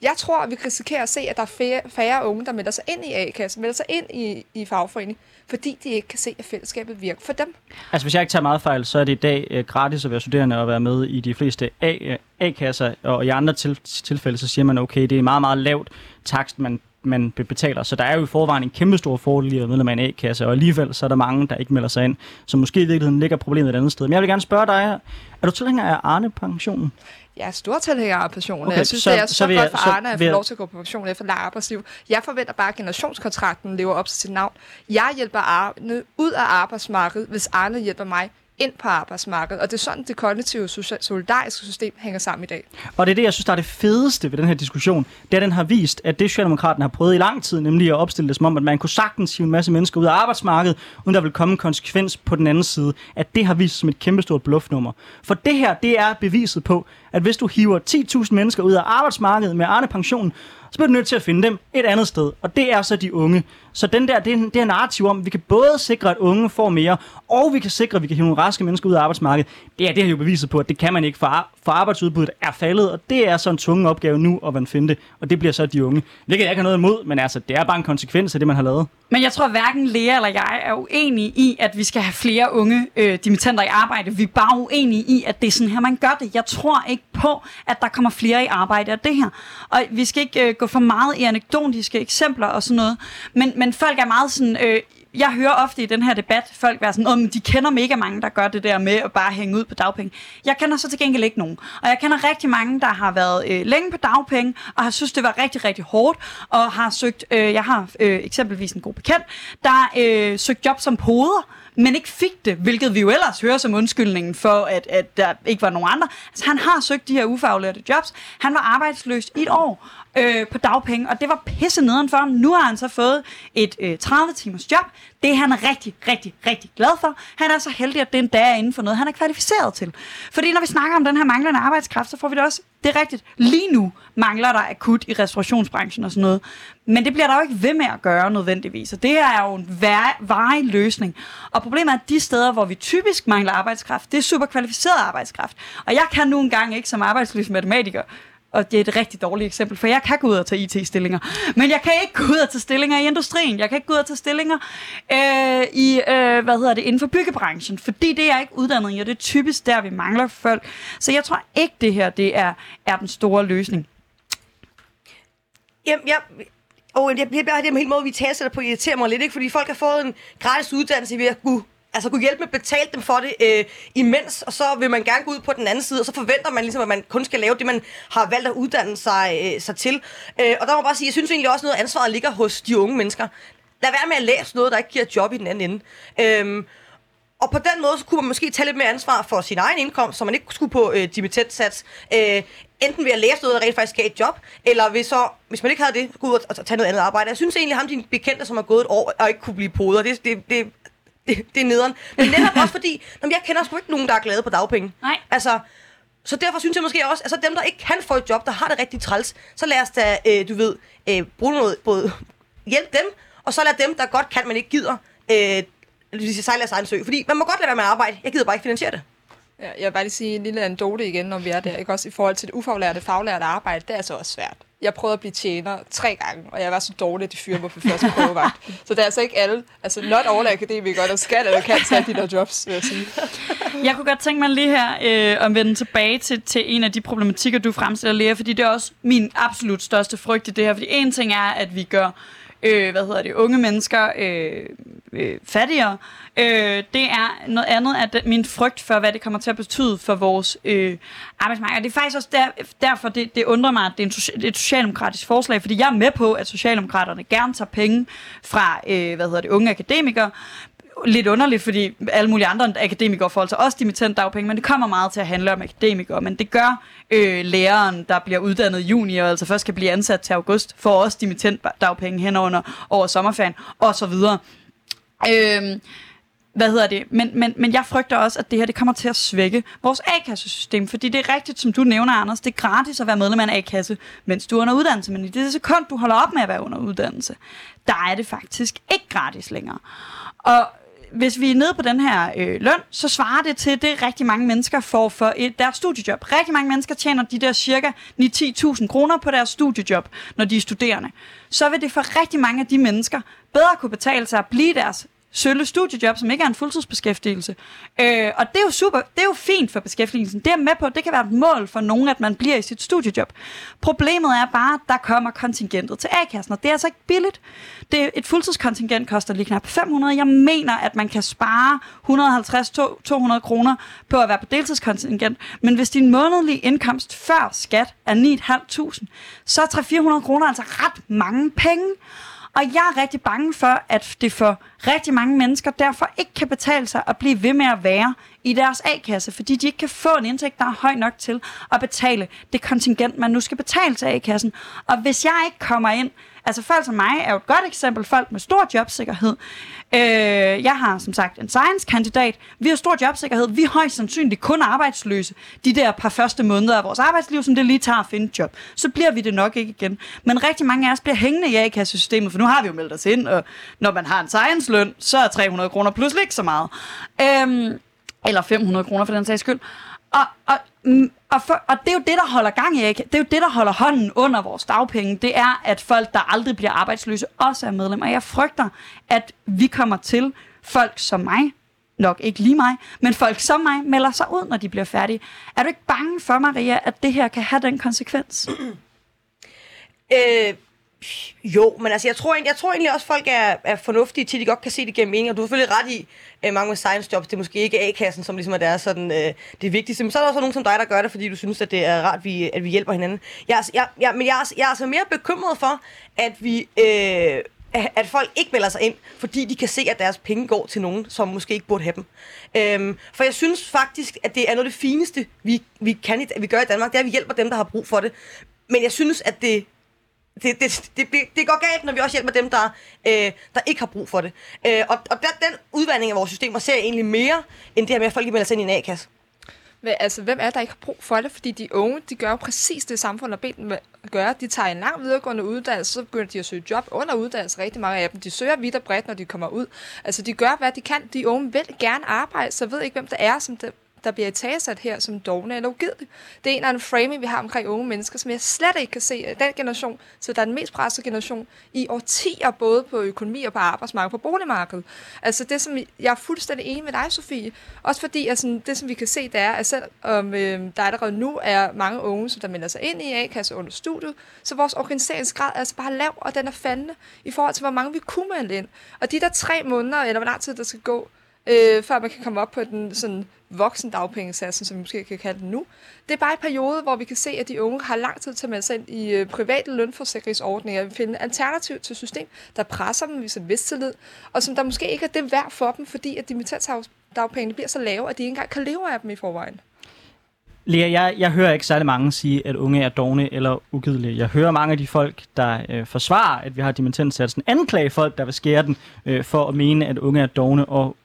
[0.01, 2.71] Jeg tror, at vi risikerer at se, at der er færre, færre unge, der melder
[2.71, 6.35] sig ind i A-kassen, melder sig ind i, i fagforening, fordi de ikke kan se,
[6.39, 7.55] at fællesskabet virker for dem.
[7.91, 10.11] Altså, hvis jeg ikke tager meget fejl, så er det i dag uh, gratis at
[10.11, 14.37] være studerende og være med i de fleste øh, A-kasser, og i andre til, tilfælde,
[14.37, 15.89] så siger man, okay, det er meget, meget lavt
[16.25, 17.83] takst, man man betaler.
[17.83, 19.99] Så der er jo i forvejen en kæmpe stor fordel i at medlem af en
[19.99, 22.15] A-kasse, og alligevel så er der mange, der ikke melder sig ind.
[22.45, 24.07] Så måske i virkeligheden ligger problemet et andet sted.
[24.07, 24.99] Men jeg vil gerne spørge dig,
[25.41, 26.91] er du tilhænger af Arne-pensionen?
[27.37, 28.67] Jeg er stor tilhænger af pensionen.
[28.67, 30.53] Okay, jeg synes, så, det er så, så godt for Arne at få lov til
[30.53, 31.85] at gå på pension efter lang arbejdsliv.
[32.09, 34.51] Jeg forventer bare, at generationskontrakten lever op til sit navn.
[34.89, 39.61] Jeg hjælper Arne ud af arbejdsmarkedet, hvis Arne hjælper mig ind på arbejdsmarkedet.
[39.61, 40.67] Og det er sådan, det kollektive
[41.01, 42.63] solidariske system hænger sammen i dag.
[42.97, 45.05] Og det er det, jeg synes, der er det fedeste ved den her diskussion.
[45.31, 47.95] Det er, den har vist, at det Socialdemokraten har prøvet i lang tid, nemlig at
[47.95, 50.77] opstille det som om, at man kunne sagtens hive en masse mennesker ud af arbejdsmarkedet,
[51.05, 52.93] uden der vil komme en konsekvens på den anden side.
[53.15, 54.91] At det har vist som et kæmpestort bluffnummer.
[55.23, 57.79] For det her, det er beviset på, at hvis du hiver
[58.25, 60.33] 10.000 mennesker ud af arbejdsmarkedet med Arne Pension,
[60.71, 62.31] så bliver du nødt til at finde dem et andet sted.
[62.41, 63.43] Og det er så de unge.
[63.73, 66.17] Så den der, det er, det her narrativ om, at vi kan både sikre, at
[66.17, 66.97] unge får mere,
[67.29, 69.51] og vi kan sikre, at vi kan hive nogle raske mennesker ud af arbejdsmarkedet.
[69.79, 72.29] Det er det her jo beviset på, at det kan man ikke, for, for arbejdsudbuddet
[72.41, 75.39] er faldet, og det er så en tunge opgave nu at finde det, og det
[75.39, 76.03] bliver så de unge.
[76.25, 78.47] Hvilket jeg ikke har noget imod, men altså, det er bare en konsekvens af det,
[78.47, 78.87] man har lavet.
[79.09, 82.53] Men jeg tror, hverken Lea eller jeg er uenige i, at vi skal have flere
[82.53, 84.15] unge øh, dimittenter i arbejde.
[84.15, 86.35] Vi er bare uenige i, at det er sådan her, man gør det.
[86.35, 89.29] Jeg tror ikke på, at der kommer flere i arbejde af det her.
[89.69, 92.97] Og vi skal ikke øh, gå for meget i anekdotiske eksempler og sådan noget.
[93.33, 94.57] Men, men folk er meget sådan...
[94.65, 94.81] Øh,
[95.15, 98.21] jeg hører ofte i den her debat folk være sådan, at de kender mega mange,
[98.21, 100.11] der gør det der med at bare hænge ud på dagpenge.
[100.45, 101.59] Jeg kender så til gengæld ikke nogen.
[101.81, 105.11] Og jeg kender rigtig mange, der har været øh, længe på dagpenge, og har synes,
[105.11, 108.93] det var rigtig, rigtig hårdt, og har søgt, øh, jeg har øh, eksempelvis en god
[108.93, 109.25] bekendt,
[109.63, 113.57] der øh, søgt job som poder, men ikke fik det, hvilket vi jo ellers hører
[113.57, 116.07] som undskyldningen for, at, at der ikke var nogen andre.
[116.29, 118.13] Altså, han har søgt de her ufaglærte jobs.
[118.39, 122.17] Han var arbejdsløs i et år øh, på dagpenge, og det var pisse nederen for
[122.17, 122.29] ham.
[122.29, 123.23] Nu har han så fået
[123.55, 124.85] et øh, 30-timers job.
[125.23, 127.15] Det er han rigtig, rigtig, rigtig glad for.
[127.35, 129.93] Han er så heldig, at det endda er inden for noget, han er kvalificeret til.
[130.31, 132.95] Fordi når vi snakker om den her manglende arbejdskraft, så får vi det også, det
[132.95, 136.41] er rigtigt, lige nu mangler der akut i restaurationsbranchen og sådan noget.
[136.85, 139.55] Men det bliver der jo ikke ved med at gøre nødvendigvis, og det er jo
[139.55, 139.77] en
[140.19, 141.15] varig løsning.
[141.51, 144.99] Og problemet er, at de steder, hvor vi typisk mangler arbejdskraft, det er super kvalificeret
[144.99, 145.57] arbejdskraft.
[145.85, 148.01] Og jeg kan nu engang ikke som arbejdsløs matematiker
[148.53, 151.19] og det er et rigtig dårligt eksempel, for jeg kan gå ud og tage IT-stillinger,
[151.55, 153.93] men jeg kan ikke gå ud og tage stillinger i industrien, jeg kan ikke gå
[153.93, 154.57] ud og tage stillinger
[155.11, 158.99] øh, i, øh, hvad hedder det, inden for byggebranchen, fordi det er ikke uddannet i,
[158.99, 160.65] og det er typisk der, vi mangler folk.
[160.99, 162.53] Så jeg tror ikke, det her det er,
[162.85, 163.87] er den store løsning.
[165.85, 166.17] Jamen, jeg,
[166.93, 169.33] og jeg bliver bare det med hele måde, vi taler på, irriterer mig lidt, ikke?
[169.33, 172.51] fordi folk har fået en gratis uddannelse ved at kunne altså kunne hjælpe med at
[172.61, 173.65] betale dem for det øh,
[173.95, 176.51] imens, og så vil man gerne gå ud på den anden side, og så forventer
[176.51, 179.61] man ligesom, at man kun skal lave det, man har valgt at uddanne sig, øh,
[179.61, 180.01] sig til.
[180.41, 182.61] Øh, og der må jeg bare sige, jeg synes egentlig også, noget ansvaret ligger hos
[182.61, 183.27] de unge mennesker.
[183.83, 185.83] Lad være med at læse noget, der ikke giver job i den anden ende.
[186.19, 186.63] Øh,
[187.43, 189.79] og på den måde, så kunne man måske tage lidt mere ansvar for sin egen
[189.79, 191.83] indkomst, så man ikke skulle på øh, dimittentsats.
[192.13, 192.43] Øh,
[192.79, 195.63] enten ved at læse noget, der rent faktisk gav et job, eller ved så, hvis
[195.63, 197.29] man ikke havde det, gå ud og tage noget andet arbejde.
[197.29, 199.55] Jeg synes egentlig, at ham din bekendte, som har gået et år og ikke kunne
[199.55, 200.71] blive poder, det, det, det,
[201.27, 201.93] det, det er nederen.
[202.17, 204.93] Men netop også fordi, når jeg kender sgu ikke nogen, der er glade på dagpenge.
[205.01, 205.17] Nej.
[205.31, 205.59] Altså,
[206.23, 208.51] så derfor synes jeg måske også, altså dem, der ikke kan få et job, der
[208.51, 210.75] har det rigtig træls, så lad os da, øh, du ved,
[211.09, 212.11] øh, bruge noget, både
[212.65, 213.05] hjælp dem,
[213.43, 214.97] og så lad dem, der godt kan, men ikke gider,
[215.31, 215.63] øh,
[216.41, 217.03] sejler deres egen sø.
[217.03, 218.17] Fordi man må godt lade være med at arbejde.
[218.23, 219.01] Jeg gider bare ikke finansiere det.
[219.63, 221.77] Ja, jeg vil bare lige sige en lille anekdote igen, når vi er der.
[221.77, 221.91] Ikke?
[221.91, 224.57] Også i forhold til det ufaglærte, faglærte arbejde, det er altså også svært.
[224.81, 227.61] Jeg prøvede at blive tjener tre gange, og jeg var så dårlig, at de fyrede
[227.61, 228.59] mig på første prøvevagt.
[228.85, 232.03] så det er altså ikke alle, altså not all akademikere, der skal eller kan tage
[232.07, 233.05] de der jobs, vil jeg sige.
[233.83, 236.91] Jeg kunne godt tænke mig lige her øh, at vende tilbage til, til en af
[236.91, 240.65] de problematikker, du fremstiller, Lea, fordi det er også min absolut største frygt i det
[240.65, 240.73] her.
[240.73, 242.11] Fordi en ting er, at vi gør
[242.63, 244.65] øh, hvad hedder det, unge mennesker øh,
[245.13, 245.97] øh, fattigere.
[246.37, 249.97] Øh, det er noget andet, at min frygt for, hvad det kommer til at betyde
[249.97, 250.97] for vores øh,
[251.39, 251.77] arbejdsmarked.
[251.77, 252.47] Og det er faktisk også der,
[252.81, 255.79] derfor, det, det undrer mig, at det er, en, det er et socialdemokratisk forslag, fordi
[255.79, 258.05] jeg er med på, at Socialdemokraterne gerne tager penge
[258.43, 260.31] fra øh, hvad hedder det, unge akademikere,
[261.05, 264.63] lidt underligt, fordi alle mulige andre akademikere forholder sig altså også dimittent dagpenge, men det
[264.63, 268.79] kommer meget til at handle om akademikere, men det gør øh, læreren, der bliver uddannet
[268.79, 272.37] i juni, og altså først kan blive ansat til august, får også dimittent dagpenge hen
[272.37, 274.37] under over sommerferien, og så videre.
[275.27, 275.79] Øh,
[276.53, 277.03] hvad hedder det?
[277.09, 279.99] Men, men, men jeg frygter også, at det her det kommer til at svække vores
[279.99, 283.39] A-kassesystem, fordi det er rigtigt, som du nævner, Anders, det er gratis at være medlem
[283.39, 286.33] af en A-kasse, mens du er under uddannelse, men i det sekund, du holder op
[286.33, 287.35] med at være under uddannelse,
[287.87, 289.79] der er det faktisk ikke gratis længere.
[290.37, 290.67] Og
[291.13, 294.25] hvis vi er nede på den her øh, løn, så svarer det til det, rigtig
[294.25, 296.23] mange mennesker får for et, deres studiejob.
[296.31, 297.91] Rigtig mange mennesker tjener de der cirka
[298.21, 301.09] 9-10.000 kroner på deres studiejob, når de er studerende.
[301.49, 303.21] Så vil det for rigtig mange af de mennesker
[303.53, 307.55] bedre kunne betale sig at blive deres sølle studiejob, som ikke er en fuldtidsbeskæftigelse.
[308.01, 310.39] Øh, og det er jo super, det er jo fint for beskæftigelsen.
[310.39, 312.61] Det er med på, det kan være et mål for nogen, at man bliver i
[312.61, 313.33] sit studiejob.
[313.81, 317.41] Problemet er bare, at der kommer kontingentet til A-kassen, og det er altså ikke billigt.
[317.91, 320.17] Det, et fuldtidskontingent koster lige knap 500.
[320.17, 321.79] Jeg mener, at man kan spare
[323.37, 323.75] 150-200 kroner
[324.09, 329.05] på at være på deltidskontingent, men hvis din månedlige indkomst før skat er 9.500,
[329.45, 331.85] så er 300-400 kroner altså ret mange penge.
[332.55, 336.47] Og jeg er rigtig bange for, at det for rigtig mange mennesker derfor ikke kan
[336.47, 339.89] betale sig at blive ved med at være i deres A-kasse, fordi de ikke kan
[339.89, 341.41] få en indtægt, der er høj nok til
[341.71, 344.53] at betale det kontingent, man nu skal betale til A-kassen.
[344.87, 346.11] Og hvis jeg ikke kommer ind
[346.45, 348.03] Altså folk som mig er jo et godt eksempel.
[348.03, 349.35] Folk med stor jobsikkerhed.
[349.93, 352.35] Øh, jeg har som sagt en science-kandidat.
[352.59, 353.47] Vi har stor jobsikkerhed.
[353.49, 355.33] Vi er højst sandsynligt kun arbejdsløse
[355.65, 358.39] de der par første måneder af vores arbejdsliv, som det lige tager at finde et
[358.39, 358.55] job.
[358.75, 359.97] Så bliver vi det nok ikke igen.
[360.23, 362.93] Men rigtig mange af os bliver hængende i A-kassesystemet, for nu har vi jo meldt
[362.93, 363.43] os ind, og
[363.79, 366.69] når man har en science-løn, så er 300 kroner pludselig ikke så meget.
[367.21, 367.79] Øh,
[368.25, 369.59] eller 500 kroner for den sags skyld.
[370.11, 370.57] Og, og,
[371.33, 373.03] og, for, og det er jo det, der holder gang i, ikke?
[373.03, 376.33] det er jo det, der holder hånden under vores dagpenge, det er, at folk, der
[376.33, 378.07] aldrig bliver arbejdsløse, også er medlemmer.
[378.07, 378.69] Jeg frygter,
[379.09, 381.53] at vi kommer til folk som mig,
[381.97, 385.19] nok ikke lige mig, men folk som mig melder sig ud, når de bliver færdige.
[385.55, 388.49] Er du ikke bange for, Maria, at det her kan have den konsekvens?
[390.13, 390.53] øh,
[391.43, 394.37] jo, men altså, jeg tror, jeg tror egentlig også, at folk er, er fornuftige til,
[394.37, 396.07] at de godt kan se det gennem mening, og du har selvfølgelig ret i,
[396.41, 399.11] at mange med science jobs, det er måske ikke A-kassen, som ligesom er der, sådan,
[399.11, 401.29] øh, det vigtigste, men så er der også nogen som dig, der gør det, fordi
[401.29, 403.19] du synes, at det er rart, vi, at vi hjælper hinanden.
[403.47, 405.81] Jeg, jeg, jeg, men jeg, jeg er altså mere bekymret for,
[406.17, 406.67] at vi...
[406.79, 407.43] Øh,
[407.95, 410.81] at folk ikke melder sig ind, fordi de kan se, at deres penge går til
[410.81, 412.05] nogen, som måske ikke burde have dem.
[412.57, 416.27] Øhm, for jeg synes faktisk, at det er noget af det fineste, vi, vi, kan,
[416.39, 418.11] vi gør i Danmark, det er, at vi hjælper dem, der har brug for det.
[418.69, 419.65] Men jeg synes, at det
[420.41, 422.69] det, det, det, det går galt, når vi også hjælper dem, der,
[423.07, 424.31] øh, der ikke har brug for det.
[424.67, 427.43] Øh, og og der, den udvandring af vores systemer ser jeg egentlig mere,
[427.75, 429.07] end det her med, at folk melder sig ind i en A-kasse.
[429.81, 431.31] Men, altså, hvem er der ikke har brug for det?
[431.31, 433.81] Fordi de unge, de gør jo præcis det samfundet har bedt dem at
[434.11, 434.35] gøre.
[434.39, 437.59] De tager en lang videregående uddannelse, så begynder de at søge job under uddannelse.
[437.59, 439.65] Rigtig mange af dem, de søger vidt og bredt, når de kommer ud.
[440.03, 441.07] Altså, de gør, hvad de kan.
[441.13, 443.73] De unge vil gerne arbejde, så ved ikke, hvem der er, som det
[444.03, 446.09] der bliver tagesat her som dogne eller ugidelige.
[446.43, 448.91] Det er en af en framing, vi har omkring unge mennesker, som jeg slet ikke
[448.91, 452.83] kan se øh, den generation, så der er den mest pressede generation i årtier, både
[452.83, 454.85] på økonomi og på arbejdsmarkedet, på boligmarkedet.
[455.21, 457.51] Altså det, som jeg er fuldstændig enig med dig, Sofie.
[457.83, 461.11] Også fordi, altså, det, som vi kan se, det er, at selvom øh, der allerede
[461.11, 464.73] nu er mange unge, som der melder sig ind i A-kasse under studiet, så vores
[464.73, 466.93] organiseringsgrad er altså bare lav, og den er faldende
[467.25, 468.67] i forhold til, hvor mange vi kunne melde ind.
[468.99, 471.09] Og de der tre måneder, eller hvor lang tid der skal gå,
[471.47, 475.17] øh, før man kan komme op på den sådan voksen dagpengesatsen, som vi måske kan
[475.17, 475.65] kalde den nu.
[476.07, 478.33] Det er bare en periode, hvor vi kan se, at de unge har lang tid
[478.33, 480.83] til at melde sig ind i øh, private lønforsikringsordninger.
[480.83, 483.93] Vi finder alternativ til system, der presser dem, viser vis tillid,
[484.33, 486.31] og som der måske ikke er det værd for dem, fordi at
[487.15, 489.59] dagpengene bliver så lave, at de ikke engang kan leve af dem i forvejen.
[490.65, 494.17] Lea, jeg, jeg hører ikke særlig mange sige, at unge er dogne eller ugidelige.
[494.17, 498.17] Jeg hører mange af de folk, der øh, forsvarer, at vi har dimittentsatsen, anklage folk,
[498.17, 500.95] der vil skære den, øh, for at mene, at unge er dogne og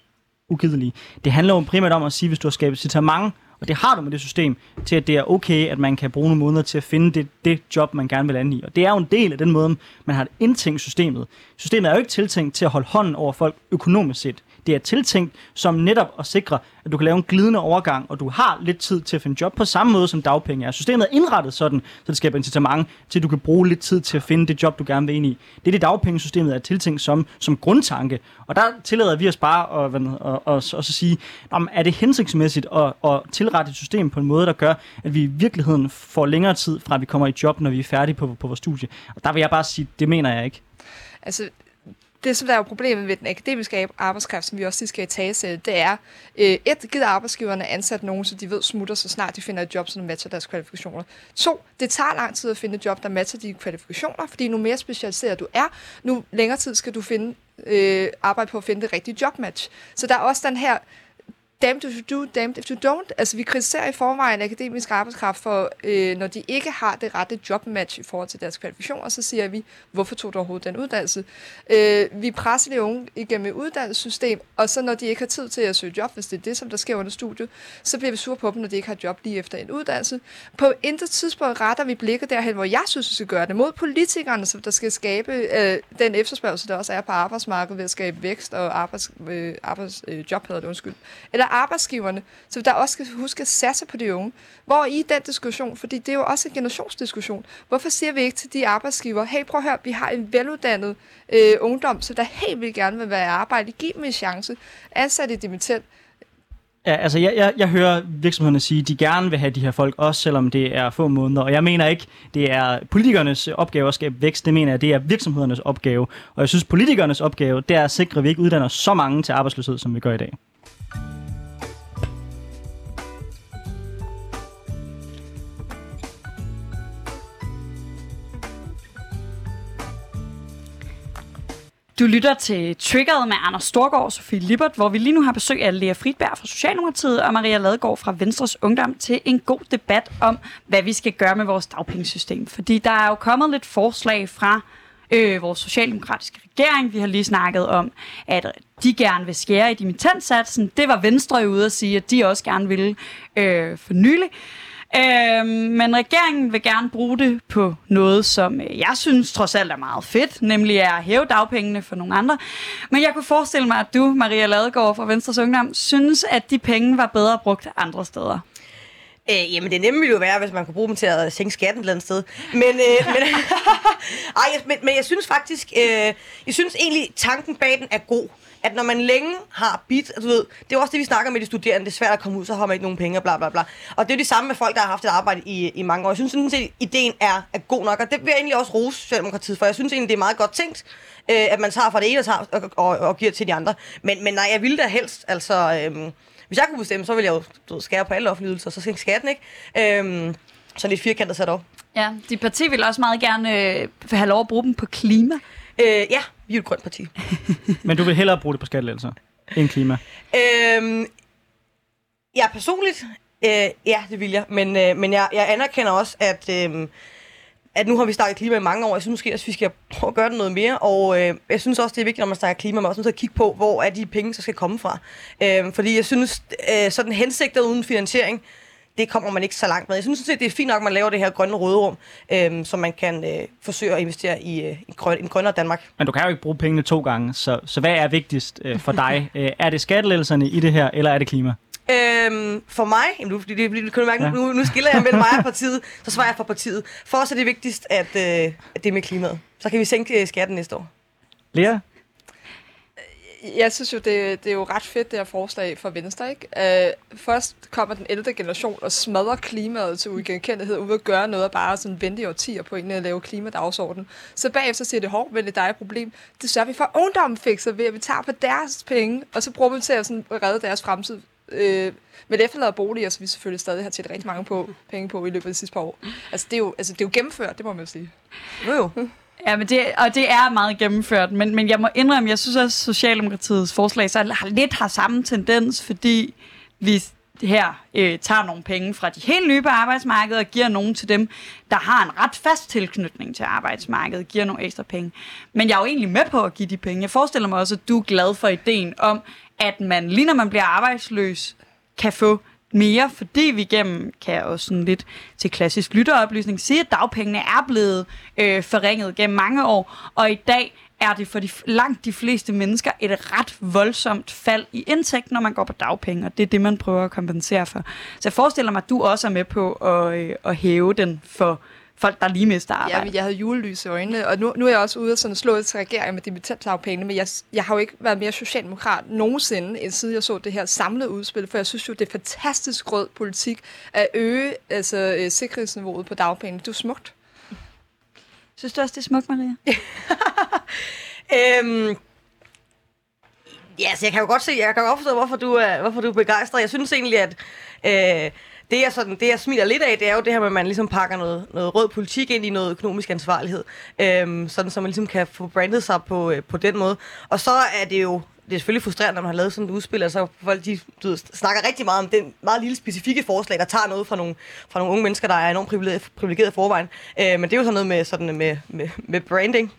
[0.49, 0.92] ugidelige.
[1.24, 3.94] Det handler jo primært om at sige, hvis du har skabt incitament, og det har
[3.94, 6.62] du med det system, til at det er okay, at man kan bruge nogle måneder
[6.62, 8.62] til at finde det, det job, man gerne vil lande i.
[8.62, 11.26] Og det er jo en del af den måde, man har indtænkt systemet.
[11.57, 14.42] Systemet er jo ikke tiltænkt til at holde hånden over folk økonomisk set.
[14.68, 18.20] Det er tiltænkt som netop at sikre, at du kan lave en glidende overgang, og
[18.20, 20.70] du har lidt tid til at finde job på samme måde som dagpenge er.
[20.70, 24.00] Systemet er indrettet sådan, så det skaber incitament til, at du kan bruge lidt tid
[24.00, 25.38] til at finde det job, du gerne vil ind i.
[25.64, 28.18] Det er det, dagpengesystemet er tiltænkt som, som grundtanke.
[28.46, 30.02] Og der tillader vi os bare at, at,
[30.46, 31.18] at, at, at, sige,
[31.50, 35.14] om, er det hensigtsmæssigt at, at tilrette et system på en måde, der gør, at
[35.14, 37.84] vi i virkeligheden får længere tid fra, at vi kommer i job, når vi er
[37.84, 38.88] færdige på, på vores studie.
[39.16, 40.62] Og der vil jeg bare sige, det mener jeg ikke.
[41.22, 41.48] Altså,
[42.24, 45.34] det, som der er problemet med den akademiske arbejdskraft, som vi også skal i tale
[45.56, 45.96] det er,
[46.38, 49.74] øh, et, givet arbejdsgiverne ansat nogen, så de ved smutter, så snart de finder et
[49.74, 51.02] job, som matcher deres kvalifikationer.
[51.34, 54.56] To, det tager lang tid at finde et job, der matcher dine kvalifikationer, fordi nu
[54.56, 57.34] mere specialiseret du er, nu længere tid skal du finde
[57.66, 59.70] øh, arbejde på at finde det rigtige jobmatch.
[59.94, 60.78] Så der er også den her
[61.62, 63.11] damned if you do, damned if you don't.
[63.18, 67.40] Altså, vi kritiserer i forvejen akademisk arbejdskraft for, øh, når de ikke har det rette
[67.50, 71.24] jobmatch i forhold til deres kvalifikationer, så siger vi, hvorfor tog du overhovedet den uddannelse?
[71.70, 75.48] Øh, vi presser de unge igennem et uddannelsessystem, og så når de ikke har tid
[75.48, 77.48] til at søge job, hvis det er det, som der sker under studiet,
[77.82, 80.20] så bliver vi sure på dem, når de ikke har job lige efter en uddannelse.
[80.56, 83.72] På intet tidspunkt retter vi blikket derhen, hvor jeg synes, vi skal gøre det, mod
[83.72, 87.90] politikerne, som der skal skabe øh, den efterspørgsel, der også er på arbejdsmarkedet ved at
[87.90, 90.94] skabe vækst og arbejds, øh, arbejds, øh, hedder det, undskyld.
[91.32, 94.32] Eller arbejdsgiverne, så der også skal huske at satse på de unge.
[94.64, 98.36] Hvor i den diskussion, fordi det er jo også en generationsdiskussion, hvorfor siger vi ikke
[98.36, 100.96] til de arbejdsgiver, hey prøv at høre, vi har en veluddannet
[101.32, 104.57] øh, ungdom, så der helt vil gerne vil være i arbejde, giv dem en chance,
[104.92, 105.84] ansat i dimittent,
[106.88, 109.70] Ja, altså jeg, jeg, jeg hører virksomhederne sige, at de gerne vil have de her
[109.70, 111.42] folk, også selvom det er få måneder.
[111.42, 114.44] Og jeg mener ikke, det er politikernes opgave at skabe vækst.
[114.44, 116.07] Det mener jeg, det er virksomhedernes opgave.
[116.34, 119.22] Og jeg synes, politikernes opgave, det er at sikre, at vi ikke uddanner så mange
[119.22, 120.32] til arbejdsløshed, som vi gør i dag.
[131.99, 135.32] Du lytter til Triggeret med Anders Storgård og Sofie Lippert, hvor vi lige nu har
[135.32, 139.61] besøg af Lea Fridberg fra Socialdemokratiet og Maria Ladegaard fra Venstres Ungdom til en god
[139.70, 142.46] debat om, hvad vi skal gøre med vores dagpengesystem.
[142.46, 144.61] Fordi der er jo kommet lidt forslag fra
[145.11, 146.92] øh, vores socialdemokratiske regering.
[146.92, 147.92] Vi har lige snakket om,
[148.26, 148.46] at
[148.82, 150.72] de gerne vil skære i dimittentsatsen.
[150.76, 152.96] Det var Venstre jo ude at sige, at de også gerne ville
[153.36, 154.28] øh, for nylig.
[154.97, 159.72] Øh, men regeringen vil gerne bruge det på noget, som øh, jeg synes trods alt
[159.72, 162.39] er meget fedt, nemlig at hæve dagpengene for nogle andre.
[162.91, 166.59] Men jeg kunne forestille mig, at du, Maria Ladegaard fra Venstres Ungdom, synes, at de
[166.59, 168.39] penge var bedre brugt andre steder.
[169.30, 171.51] Øh, jamen, det nemme ville jo være, hvis man kunne bruge dem til at sænke
[171.51, 172.22] skatten et eller andet sted.
[172.53, 173.22] Men, øh, men,
[174.43, 176.14] ej, men, men jeg synes faktisk, øh,
[176.47, 178.28] jeg synes egentlig, tanken bag den er god
[178.62, 181.40] at når man længe har bit, du ved, det er også det, vi snakker med
[181.40, 183.36] de studerende, det er svært at komme ud, så har man ikke nogen penge, bla
[183.36, 183.64] bla bla.
[183.96, 186.06] Og det er det samme med folk, der har haft et arbejde i, i mange
[186.06, 186.11] år.
[186.11, 188.72] Jeg synes sådan set, ideen er, er god nok, og det vil jeg egentlig også
[188.72, 189.66] rose Socialdemokratiet for.
[189.66, 190.84] Jeg synes egentlig, det er meget godt tænkt,
[191.30, 193.54] øh, at man tager fra det ene og, tager, og, og, og giver til de
[193.54, 193.74] andre.
[194.02, 195.90] Men, men nej, jeg ville da helst, altså...
[195.94, 196.11] Øh,
[196.48, 198.70] hvis jeg kunne bestemme, så ville jeg jo du ved, skære på alle offentlige ydelser,
[198.70, 199.98] så sænke skatten, ikke?
[199.98, 200.34] Øhm,
[200.76, 201.62] så lidt firkantet sat op.
[201.96, 205.34] Ja, de parti vil også meget gerne øh, have lov at bruge dem på klima.
[205.78, 207.07] Øh, ja, vi er et grønt parti.
[207.84, 209.12] Men du vil hellere bruge det på skattelettelser
[209.57, 209.96] end klima?
[210.34, 211.07] Øhm,
[212.36, 213.05] ja, personligt,
[213.44, 214.44] øh, ja, det vil jeg.
[214.49, 216.88] Men, øh, men jeg, jeg anerkender også, at, øh,
[217.74, 218.94] at nu har vi snakket klima i mange år.
[218.94, 220.78] Jeg synes måske, at vi skal prøve at gøre det noget mere.
[220.78, 223.05] Og øh, jeg synes også, det er vigtigt, når man snakker klima, man også nødt
[223.05, 224.99] til at kigge på, hvor er de penge, der skal komme fra.
[225.42, 228.42] Øh, fordi jeg synes, øh, sådan hensigter uden finansiering,
[228.99, 229.96] det kommer man ikke så langt med.
[229.96, 231.96] Jeg synes det er fint nok, at man laver det her grønne råderum,
[232.32, 235.82] øh, så man kan øh, forsøge at investere i, øh, i grøn, en grønnere Danmark.
[235.99, 238.78] Men du kan jo ikke bruge pengene to gange, så, så hvad er vigtigst øh,
[238.78, 239.30] for dig?
[239.34, 241.55] øh, er det skattelettelserne i det her, eller er det klima?
[241.90, 244.30] Øhm, for mig, jamen, nu, det, det, det, kan du mærke, ja.
[244.30, 246.82] nu, nu skiller jeg mellem mig og partiet, så svarer jeg for partiet.
[247.07, 249.38] For os er det vigtigst, at, øh, at det er med klimaet.
[249.59, 250.86] Så kan vi sænke øh, skatten næste år.
[251.53, 251.78] Lea?
[253.57, 256.95] Jeg synes jo, det, det er jo ret fedt, det her forslag fra Venstre, ikke?
[257.12, 261.45] Uh, først kommer den ældre generation og smadrer klimaet til uigenkendelighed, uden at gøre noget
[261.45, 264.09] og bare sådan vente i årtier på en at lave klimadagsorden.
[264.34, 266.12] Så bagefter siger det, hårdt, men det er et problem.
[266.43, 269.43] Det sørger vi for, at ungdommen fikser ved, at vi tager på deres penge, og
[269.43, 271.20] så bruger vi til at sådan redde deres fremtid.
[271.49, 271.93] Øh,
[272.28, 275.30] med efterladet boliger, som vi selvfølgelig stadig har tjent rigtig mange på, penge på i
[275.30, 275.99] løbet af de sidste par år.
[276.32, 278.11] Altså, det er jo, altså, det er jo gennemført, det må man jo sige.
[278.66, 279.09] Jo jo.
[279.47, 282.57] Ja, men det, og det er meget gennemført, men, men jeg må indrømme, jeg synes
[282.57, 286.34] også, at Socialdemokratiets forslag så har lidt har samme tendens, fordi
[286.80, 287.03] vi
[287.43, 291.09] her øh, tager nogle penge fra de helt nye på arbejdsmarkedet og giver nogen til
[291.09, 291.28] dem,
[291.70, 295.12] der har en ret fast tilknytning til arbejdsmarkedet, giver nogle ekstra penge.
[295.53, 297.03] Men jeg er jo egentlig med på at give de penge.
[297.03, 299.20] Jeg forestiller mig også, at du er glad for ideen om,
[299.59, 301.57] at man lige når man bliver arbejdsløs,
[301.99, 302.41] kan få
[302.72, 305.06] mere, fordi vi gennem, kan jeg også sådan lidt
[305.36, 308.06] til klassisk lytteroplysning sige, at dagpengene er blevet
[308.36, 312.52] øh, forringet gennem mange år, og i dag er det for de, langt de fleste
[312.52, 316.46] mennesker et ret voldsomt fald i indtægt, når man går på dagpenge, og det er
[316.46, 317.82] det, man prøver at kompensere for.
[318.14, 321.20] Så jeg forestiller mig, at du også er med på at, øh, at hæve den
[321.24, 321.60] for
[321.99, 322.99] folk, der lige mister arbejde.
[322.99, 325.18] Ja, men jeg havde julelys i øjnene, og nu, nu er jeg også ude og
[325.18, 329.05] sådan slå til regeringen med dimittensafpengene, men jeg, jeg har jo ikke været mere socialdemokrat
[329.11, 332.12] nogensinde, end siden jeg så det her samlede udspil, for jeg synes jo, det er
[332.12, 333.61] fantastisk rød politik
[333.92, 336.59] at øge altså, øh, sikkerhedsniveauet på dagpengene.
[336.59, 337.14] Det er smukt.
[338.57, 339.55] Synes du også, det er smukt, Maria?
[341.62, 341.96] øhm,
[343.78, 346.01] ja, så jeg kan jo godt se, jeg kan godt forstå, hvorfor du er, hvorfor
[346.01, 346.61] du er begejstret.
[346.61, 347.36] Jeg synes egentlig, at
[347.84, 348.30] øh,
[348.70, 350.52] det, jeg sådan, det, jeg smiler lidt af, det er jo det her med, at
[350.52, 353.64] man ligesom pakker noget, noget rød politik ind i noget økonomisk ansvarlighed.
[353.98, 356.96] Øhm, sådan, så man ligesom kan få brandet sig på, øh, på den måde.
[357.28, 359.74] Og så er det jo det er selvfølgelig frustrerende, når man har lavet sådan et
[359.74, 363.22] udspil, og så folk de, du ved, snakker rigtig meget om den meget lille specifikke
[363.26, 364.34] forslag, der tager noget fra nogle,
[364.68, 365.68] fra nogle unge mennesker, der er enormt
[366.16, 366.88] privilegeret i forvejen.
[367.20, 369.72] Øh, men det er jo sådan noget med, sådan med, med, med branding.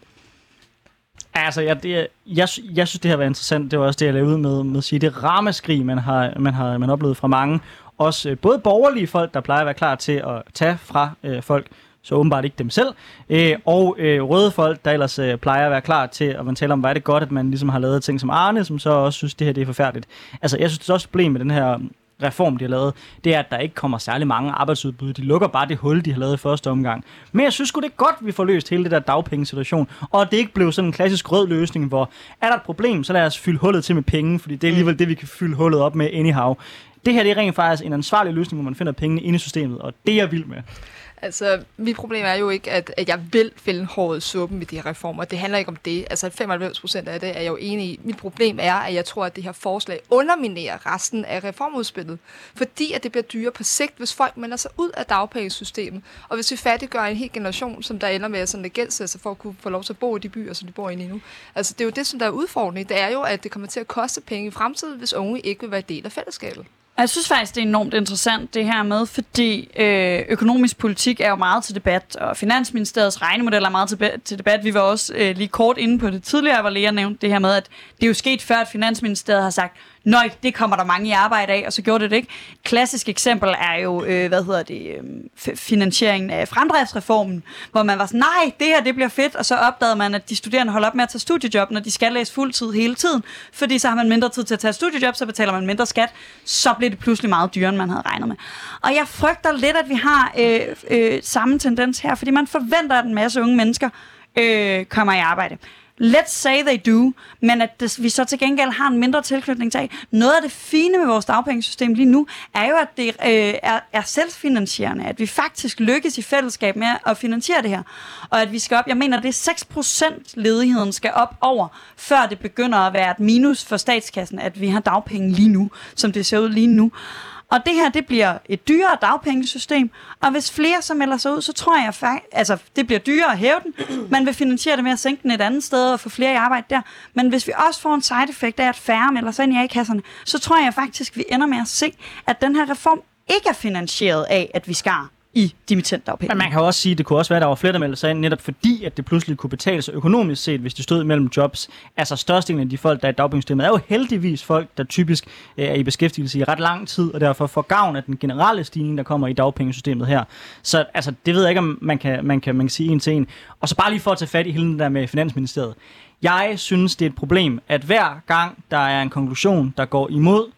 [1.33, 3.71] Altså, jeg, det, jeg, jeg synes, det har været interessant.
[3.71, 4.99] Det var også det, jeg lavede ud med, med at sige.
[4.99, 7.59] Det ramaskrig, man har, man har man oplevet fra mange.
[7.99, 11.43] Også øh, både borgerlige folk, der plejer at være klar til at tage fra øh,
[11.43, 11.67] folk,
[12.01, 12.87] så åbenbart ikke dem selv,
[13.29, 16.55] øh, og øh, røde folk, der ellers øh, plejer at være klar til at man
[16.55, 18.79] taler om, hvad er det godt, at man ligesom har lavet ting som Arne, som
[18.79, 20.07] så også synes, det her det er forfærdeligt.
[20.41, 21.79] Altså, jeg synes, det er også et problem med den her
[22.23, 22.93] reform, de har lavet,
[23.23, 25.13] det er, at der ikke kommer særlig mange arbejdsudbud.
[25.13, 27.05] De lukker bare det hul, de har lavet i første omgang.
[27.31, 29.87] Men jeg synes sgu, det er godt, at vi får løst hele det der dagpengesituation,
[30.11, 32.09] og det ikke blev sådan en klassisk rød løsning, hvor
[32.41, 34.71] er der et problem, så lad os fylde hullet til med penge, fordi det er
[34.71, 36.55] alligevel det, vi kan fylde hullet op med anyhow.
[37.05, 39.39] Det her det er rent faktisk en ansvarlig løsning, hvor man finder pengene inde i
[39.39, 40.57] systemet, og det er jeg vild med.
[41.21, 44.65] Altså, mit problem er jo ikke, at, at jeg vil fælde håret i suppen med
[44.65, 45.23] de her reformer.
[45.23, 46.05] Det handler ikke om det.
[46.09, 47.99] Altså, 95 procent af det er jeg jo enig i.
[48.03, 52.19] Mit problem er, at jeg tror, at det her forslag underminerer resten af reformudspillet.
[52.55, 56.01] Fordi at det bliver dyrere på sigt, hvis folk melder sig ud af dagpengesystemet.
[56.29, 59.19] Og hvis vi fattiggør en hel generation, som der ender med at sådan lidt gældsætte
[59.19, 60.95] for at kunne få lov til at bo i de byer, som de bor i
[60.95, 61.21] nu.
[61.55, 62.89] Altså, det er jo det, som der er udfordringen.
[62.89, 65.61] Det er jo, at det kommer til at koste penge i fremtiden, hvis unge ikke
[65.61, 66.65] vil være del af fællesskabet.
[66.99, 71.29] Jeg synes faktisk, det er enormt interessant det her med, fordi øh, økonomisk politik er
[71.29, 74.63] jo meget til debat, og Finansministeriets regnemodel er meget til, til debat.
[74.63, 77.39] Vi var også øh, lige kort inde på det tidligere, hvor Lea nævnte det her
[77.39, 80.83] med, at det er jo sket før, at Finansministeriet har sagt, nøj, det kommer der
[80.83, 82.29] mange i arbejde af, og så gjorde det det ikke.
[82.63, 88.05] Klassisk eksempel er jo, øh, hvad hedder det, øh, finansieringen af fremdriftsreformen, hvor man var
[88.05, 90.87] sådan, nej, det her det bliver fedt, og så opdagede man, at de studerende holder
[90.87, 93.23] op med at tage studiejob, når de skal læse fuldtid hele tiden,
[93.53, 96.09] fordi så har man mindre tid til at tage studiejob, så betaler man mindre skat,
[96.45, 98.35] så bliver det pludselig meget dyrere, end man havde regnet med.
[98.81, 102.95] Og jeg frygter lidt, at vi har øh, øh, samme tendens her, fordi man forventer,
[102.95, 103.89] at en masse unge mennesker
[104.35, 105.57] øh, kommer i arbejde.
[106.01, 109.71] Let's say they do, men at det, vi så til gengæld har en mindre tilknytning
[109.71, 109.89] til.
[110.11, 113.79] Noget af det fine med vores dagpengesystem lige nu, er jo, at det øh, er,
[113.93, 117.83] er selvfinansierende, at vi faktisk lykkes i fællesskab med at finansiere det her.
[118.29, 122.25] Og at vi skal op, jeg mener, det er 6% ledigheden skal op over, før
[122.29, 126.11] det begynder at være et minus for statskassen, at vi har dagpenge lige nu, som
[126.11, 126.91] det ser ud lige nu.
[127.51, 129.91] Og det her, det bliver et dyrere dagpengesystem,
[130.21, 133.31] og hvis flere så melder sig ud, så tror jeg faktisk, altså det bliver dyrere
[133.31, 133.73] at hæve den,
[134.11, 136.35] man vil finansiere det med at sænke den et andet sted og få flere i
[136.35, 136.81] arbejde der.
[137.13, 139.57] Men hvis vi også får en side effect af, at færre melder sig ind i
[139.57, 141.93] A-kasserne, så tror jeg faktisk, vi ender med at se,
[142.27, 146.34] at den her reform ikke er finansieret af, at vi skar i dimittentdagpenge.
[146.34, 147.80] Men man kan også sige, at det kunne også være, at der var flere, der
[147.80, 150.84] meldte sig ind, netop fordi, at det pludselig kunne betale sig økonomisk set, hvis de
[150.84, 151.69] stod mellem jobs.
[151.97, 155.27] Altså størstedelen af de folk, der er i dagpengesystemet, er jo heldigvis folk, der typisk
[155.57, 158.63] øh, er i beskæftigelse i ret lang tid, og derfor får gavn af den generelle
[158.63, 160.23] stigning, der kommer i dagpengesystemet her.
[160.63, 162.99] Så altså, det ved jeg ikke, om man kan, man kan, man kan sige en
[162.99, 163.27] til en.
[163.59, 165.75] Og så bare lige for at tage fat i hele den der med Finansministeriet.
[166.21, 170.09] Jeg synes, det er et problem, at hver gang der er en konklusion, der går
[170.09, 170.51] imod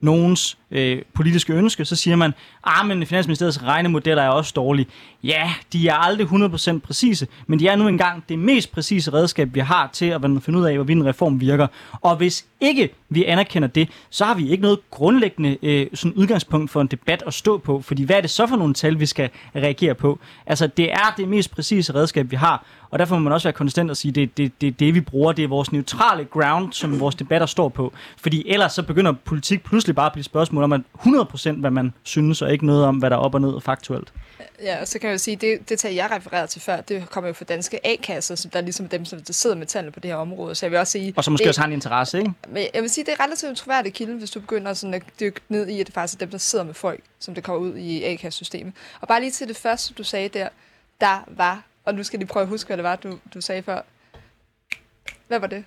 [0.00, 4.86] nogens øh, politiske ønske, så siger man, ah, men Finansministeriets regnemodeller er også dårlige.
[5.22, 9.54] Ja, de er aldrig 100% præcise, men de er nu engang det mest præcise redskab,
[9.54, 11.66] vi har til at finde ud af, hvorvidt en reform virker.
[11.92, 16.70] Og hvis ikke vi anerkender det, så har vi ikke noget grundlæggende øh, sådan udgangspunkt
[16.70, 19.06] for en debat at stå på, fordi hvad er det så for nogle tal, vi
[19.06, 20.18] skal reagere på?
[20.46, 22.64] Altså, det er det mest præcise redskab, vi har,
[22.94, 25.00] og derfor må man også være konsistent og sige, det er det, det, det, vi
[25.00, 27.92] bruger, det er vores neutrale ground, som vores debatter står på.
[28.16, 31.92] Fordi ellers så begynder politik pludselig bare at blive spørgsmål om, at 100% hvad man
[32.02, 34.12] synes, og ikke noget om, hvad der er op og ned faktuelt.
[34.62, 37.10] Ja, og så kan jeg jo sige, det, det tal, jeg refererede til før, det
[37.10, 39.92] kommer jo fra danske A-kasser, som der er ligesom dem, som der sidder med tallene
[39.92, 40.54] på det her område.
[40.54, 41.14] Så jeg vil også sige...
[41.16, 42.32] Og så måske det, også har en interesse, ikke?
[42.48, 45.40] Men jeg vil sige, det er relativt troværdigt kilde, hvis du begynder sådan at dykke
[45.48, 47.76] ned i, at det faktisk er dem, der sidder med folk, som det kommer ud
[47.76, 48.72] i A-kassesystemet.
[49.00, 50.48] Og bare lige til det første, du sagde der,
[51.00, 53.62] der var, og nu skal de prøve at huske, hvad det var, du, du sagde
[53.62, 53.80] før.
[55.28, 55.64] Hvad var det?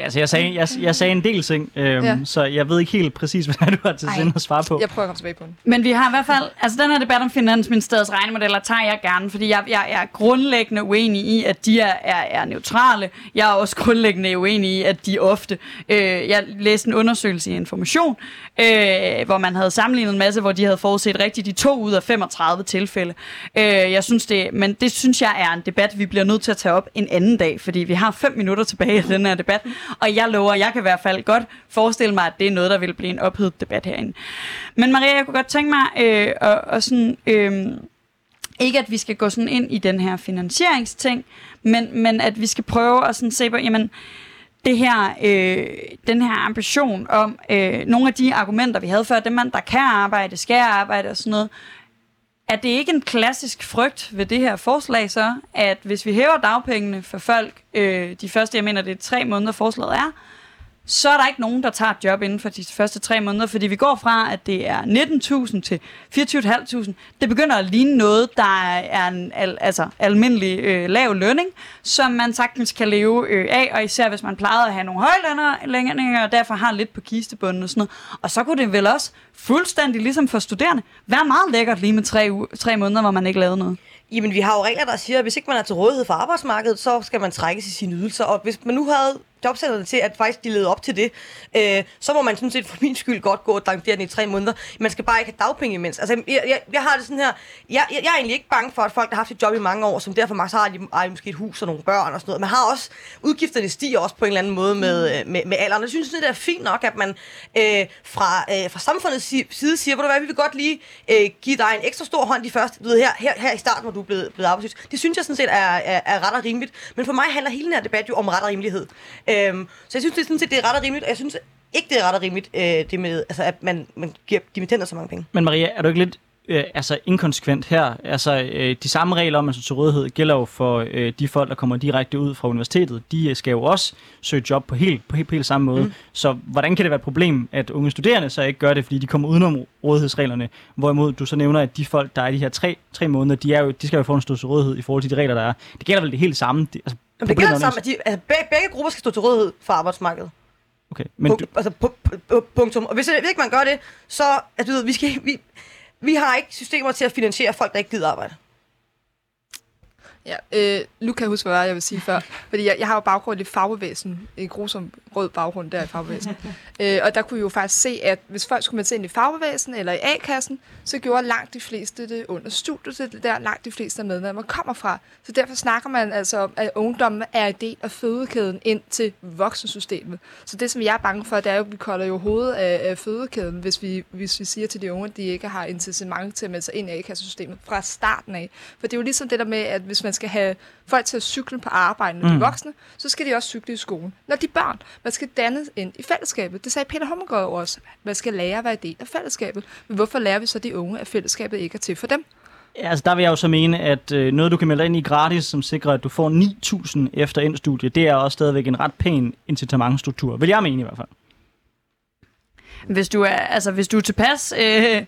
[0.00, 2.18] Altså, jeg sagde, jeg, jeg sagde en del ting, øhm, ja.
[2.24, 4.78] så jeg ved ikke helt præcis, hvad du har til sinde at svare på.
[4.80, 5.56] Jeg prøver at komme tilbage på den.
[5.64, 8.98] Men vi har i hvert fald, altså den her debat om Finansministeriets regnemodeller tager jeg
[9.02, 13.10] gerne, fordi jeg, jeg, jeg er grundlæggende uenig i, at de er, er, er neutrale.
[13.34, 15.58] Jeg er også grundlæggende uenig i, at de ofte...
[15.88, 15.98] Øh,
[16.28, 18.16] jeg læste en undersøgelse i Information,
[18.60, 21.92] øh, hvor man havde sammenlignet en masse, hvor de havde forudset rigtigt de to ud
[21.92, 23.14] af 35 tilfælde.
[23.58, 26.50] Øh, jeg synes det, men det synes jeg er en debat, vi bliver nødt til
[26.50, 29.34] at tage op en anden dag, fordi vi har fem minutter tilbage i den her
[29.34, 29.60] debat,
[30.00, 32.70] og jeg lover, jeg kan i hvert fald godt forestille mig, at det er noget,
[32.70, 34.12] der vil blive en ophedet debat herinde.
[34.74, 37.16] Men Maria, jeg kunne godt tænke mig øh, og, og sådan...
[37.26, 37.72] Øh,
[38.60, 41.24] ikke at vi skal gå sådan ind i den her finansieringsting,
[41.62, 43.90] men, men at vi skal prøve at sådan se på, jamen,
[44.64, 45.66] det her, øh,
[46.06, 49.60] den her ambition om øh, nogle af de argumenter, vi havde før, det man, der
[49.60, 51.48] kan arbejde, skal arbejde og sådan noget,
[52.50, 56.36] er det ikke en klassisk frygt ved det her forslag så, at hvis vi hæver
[56.42, 60.12] dagpengene for folk øh, de første, jeg mener det er tre måneder forslaget er,
[60.90, 63.46] så er der ikke nogen, der tager et job inden for de første tre måneder,
[63.46, 65.80] fordi vi går fra, at det er 19.000 til
[66.16, 66.92] 24.500.
[67.20, 71.48] Det begynder at ligne noget, der er en al, altså, almindelig øh, lav lønning,
[71.82, 75.00] som man sagtens kan leve øh, af, og især hvis man plejede at have nogle
[75.00, 77.90] højlønninger, og derfor har lidt på kistebunden og sådan noget.
[78.22, 82.02] Og så kunne det vel også fuldstændig ligesom for studerende være meget lækkert lige med
[82.02, 83.78] tre, tre måneder, hvor man ikke lavede noget.
[84.12, 86.14] Jamen, vi har jo regler, der siger, at hvis ikke man er til rådighed for
[86.14, 88.24] arbejdsmarkedet, så skal man trækkes i sine ydelser.
[88.24, 91.12] Og hvis man nu havde jobcenterne til, at faktisk de levede op til det,
[91.56, 94.06] øh, så må man sådan set for min skyld godt gå og dankere den i
[94.06, 94.52] tre måneder.
[94.80, 95.98] Man skal bare ikke have dagpenge imens.
[95.98, 97.32] Altså, jeg, jeg, jeg har det sådan her,
[97.70, 99.54] jeg, jeg, jeg er egentlig ikke bange for, at folk, der har haft et job
[99.54, 102.14] i mange år, som derfor så har de ej, måske et hus og nogle børn
[102.14, 102.40] og sådan noget.
[102.40, 102.90] Man har også,
[103.22, 105.30] udgifterne stiger også på en eller anden måde med, mm.
[105.30, 105.82] med, med alderen.
[105.82, 107.08] Jeg synes, det er fint nok, at man
[107.56, 110.80] øh, fra, øh, fra samfundets side siger, hvor du hvad, vi vil godt lige
[111.10, 113.58] øh, give dig en ekstra stor hånd de første, du ved, her, her, her i
[113.58, 114.74] starten, hvor du er blevet, blevet arbejdsløs.
[114.90, 116.72] Det synes jeg sådan set er, er, er ret og rimeligt.
[116.96, 118.86] Men for mig handler hele den her debat jo om ret og rimelighed.
[119.30, 121.16] Øhm, så jeg synes, det er, sådan set, det er ret og rimeligt, og jeg
[121.16, 121.36] synes
[121.72, 124.86] ikke, det er ret og rimeligt, øh, det med, altså, at man, man giver dimittenter
[124.86, 125.24] så mange penge.
[125.32, 126.18] Men Maria, er du ikke lidt
[126.50, 127.94] øh, altså inkonsekvent her.
[128.04, 131.48] Altså, øh, de samme regler om altså, til rådighed gælder jo for øh, de folk,
[131.48, 133.02] der kommer direkte ud fra universitetet.
[133.12, 135.84] De skal jo også søge job på helt, på helt, på helt samme måde.
[135.84, 135.92] Mm.
[136.12, 138.98] Så hvordan kan det være et problem, at unge studerende så ikke gør det, fordi
[138.98, 140.48] de kommer udenom rådighedsreglerne?
[140.74, 143.36] Hvorimod du så nævner, at de folk, der er i de her tre, tre måneder,
[143.36, 145.34] de, er jo, de skal jo få en stor rådighed i forhold til de regler,
[145.34, 145.52] der er.
[145.78, 146.66] Det gælder vel det helt samme?
[146.72, 149.20] Det, altså, Jamen, det gælder samme, at de, altså, begge, begge grupper skal stå til
[149.20, 150.30] rådighed for arbejdsmarkedet.
[150.90, 151.46] Okay, men du...
[151.56, 151.70] altså,
[152.54, 152.86] punktum.
[152.86, 155.40] Og hvis ikke man gør det, så, altså, du ved, vi, skal, vi,
[156.00, 158.34] vi har ikke systemer til at finansiere folk, der ikke gider arbejde.
[160.26, 162.20] Ja, øh, nu kan jeg huske, hvad jeg vil sige før.
[162.48, 164.28] Fordi jeg, jeg har jo baggrund i fagbevægelsen.
[164.36, 166.36] En grusom rød baggrund der i fagbevægelsen.
[166.80, 169.08] øh, og der kunne vi jo faktisk se, at hvis folk skulle med ind i
[169.08, 173.64] fagbevægelsen eller i A-kassen, så gjorde langt de fleste det under studiet, det der langt
[173.64, 174.98] de fleste af medlemmer kommer fra.
[175.22, 179.12] Så derfor snakker man altså om, at ungdommen er en del af fødekæden ind til
[179.22, 180.18] voksensystemet.
[180.44, 182.52] Så det, som jeg er bange for, det er jo, at vi kolder jo hovedet
[182.52, 185.64] af, af fødekæden, hvis vi, hvis vi siger til de unge, at de ikke har
[185.64, 188.50] incitament til at melde sig ind i A-kassesystemet fra starten af.
[188.80, 190.56] For det er jo ligesom det der med, at hvis man skal have
[190.86, 192.40] folk til at cykle på arbejde, når de mm.
[192.40, 194.14] voksne, så skal de også cykle i skolen.
[194.28, 196.64] Når de er børn, man skal danne ind i fællesskabet.
[196.64, 197.80] Det sagde Peter Hummelgaard også.
[198.04, 199.64] Man skal lære at være del af fællesskabet.
[199.88, 202.24] Men hvorfor lærer vi så de unge, at fællesskabet ikke er til for dem?
[202.78, 204.96] Ja, altså der vil jeg jo så mene, at øh, noget, du kan melde ind
[204.96, 206.30] i gratis, som sikrer, at du får
[207.06, 210.36] 9.000 efter indstudie, det er også stadigvæk en ret pæn incitamentstruktur.
[210.36, 211.08] Vil jeg mene i hvert fald.
[212.86, 215.02] Hvis du er, altså, hvis du er tilpas øh,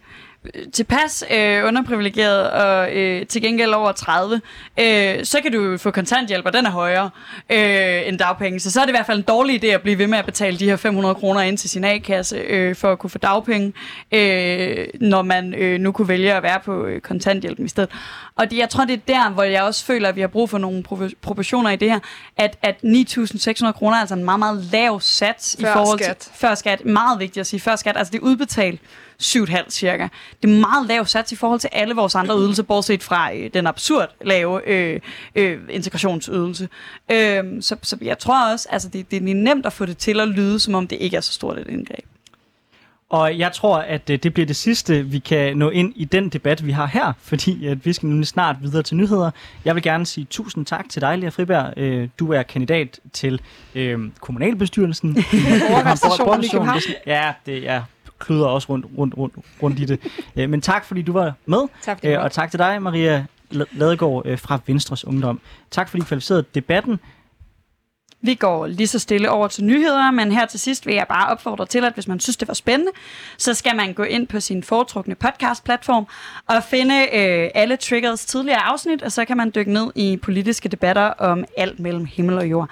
[0.72, 4.40] tilpas øh, underprivilegeret og øh, til gengæld over 30,
[4.80, 7.11] øh, så kan du få kontanthjælp, og den er højere
[7.51, 8.61] øh, end dagpenge.
[8.61, 10.24] Så så er det i hvert fald en dårlig idé at blive ved med at
[10.24, 13.72] betale de her 500 kroner ind til sin A-kasse øh, for at kunne få dagpenge,
[14.12, 17.90] øh, når man øh, nu kunne vælge at være på øh, kontanthjælpen i stedet.
[18.37, 20.51] Og det, jeg tror, det er der, hvor jeg også føler, at vi har brug
[20.51, 21.99] for nogle pro- proportioner i det her,
[22.37, 26.16] at, at 9.600 kroner er altså en meget, meget lav sats Før i forhold skat.
[26.16, 26.33] til...
[26.35, 26.85] Før skat.
[26.85, 27.97] Meget vigtigt at sige før skat.
[27.97, 28.80] Altså, det er udbetalt
[29.22, 30.09] 7,5 cirka.
[30.43, 33.51] Det er meget lav sats i forhold til alle vores andre ydelser, bortset fra øh,
[33.55, 35.01] den absurd lave øh,
[35.35, 36.68] øh, integrationsydelse.
[37.11, 40.20] Øh, så, så jeg tror også, altså det, det er nemt at få det til
[40.20, 42.05] at lyde, som om det ikke er så stort et indgreb.
[43.12, 46.28] Og jeg tror, at øh, det bliver det sidste, vi kan nå ind i den
[46.28, 49.30] debat, vi har her, fordi at vi skal nemlig snart videre til nyheder.
[49.64, 51.72] Jeg vil gerne sige tusind tak til dig, Lea Friberg.
[51.76, 53.40] Øh, Du er kandidat til
[53.74, 55.08] øh, kommunalbestyrelsen.
[55.70, 56.80] Overrepræsentationen i København.
[57.06, 57.82] Ja, det er
[58.18, 60.00] kluder også rundt, rundt, rundt, rundt i det.
[60.36, 61.60] Øh, Men tak, fordi du var med.
[61.82, 62.12] Tak fordi.
[62.12, 65.40] Og tak til dig, Maria La- Ladegaard fra Venstres Ungdom.
[65.70, 67.00] Tak fordi I kvalificerede debatten.
[68.24, 71.28] Vi går lige så stille over til nyheder, men her til sidst vil jeg bare
[71.28, 72.92] opfordre til, at hvis man synes, det var spændende,
[73.38, 76.06] så skal man gå ind på sin foretrukne podcast-platform
[76.46, 80.68] og finde øh, alle Triggers tidligere afsnit, og så kan man dykke ned i politiske
[80.68, 82.70] debatter om alt mellem himmel og jord.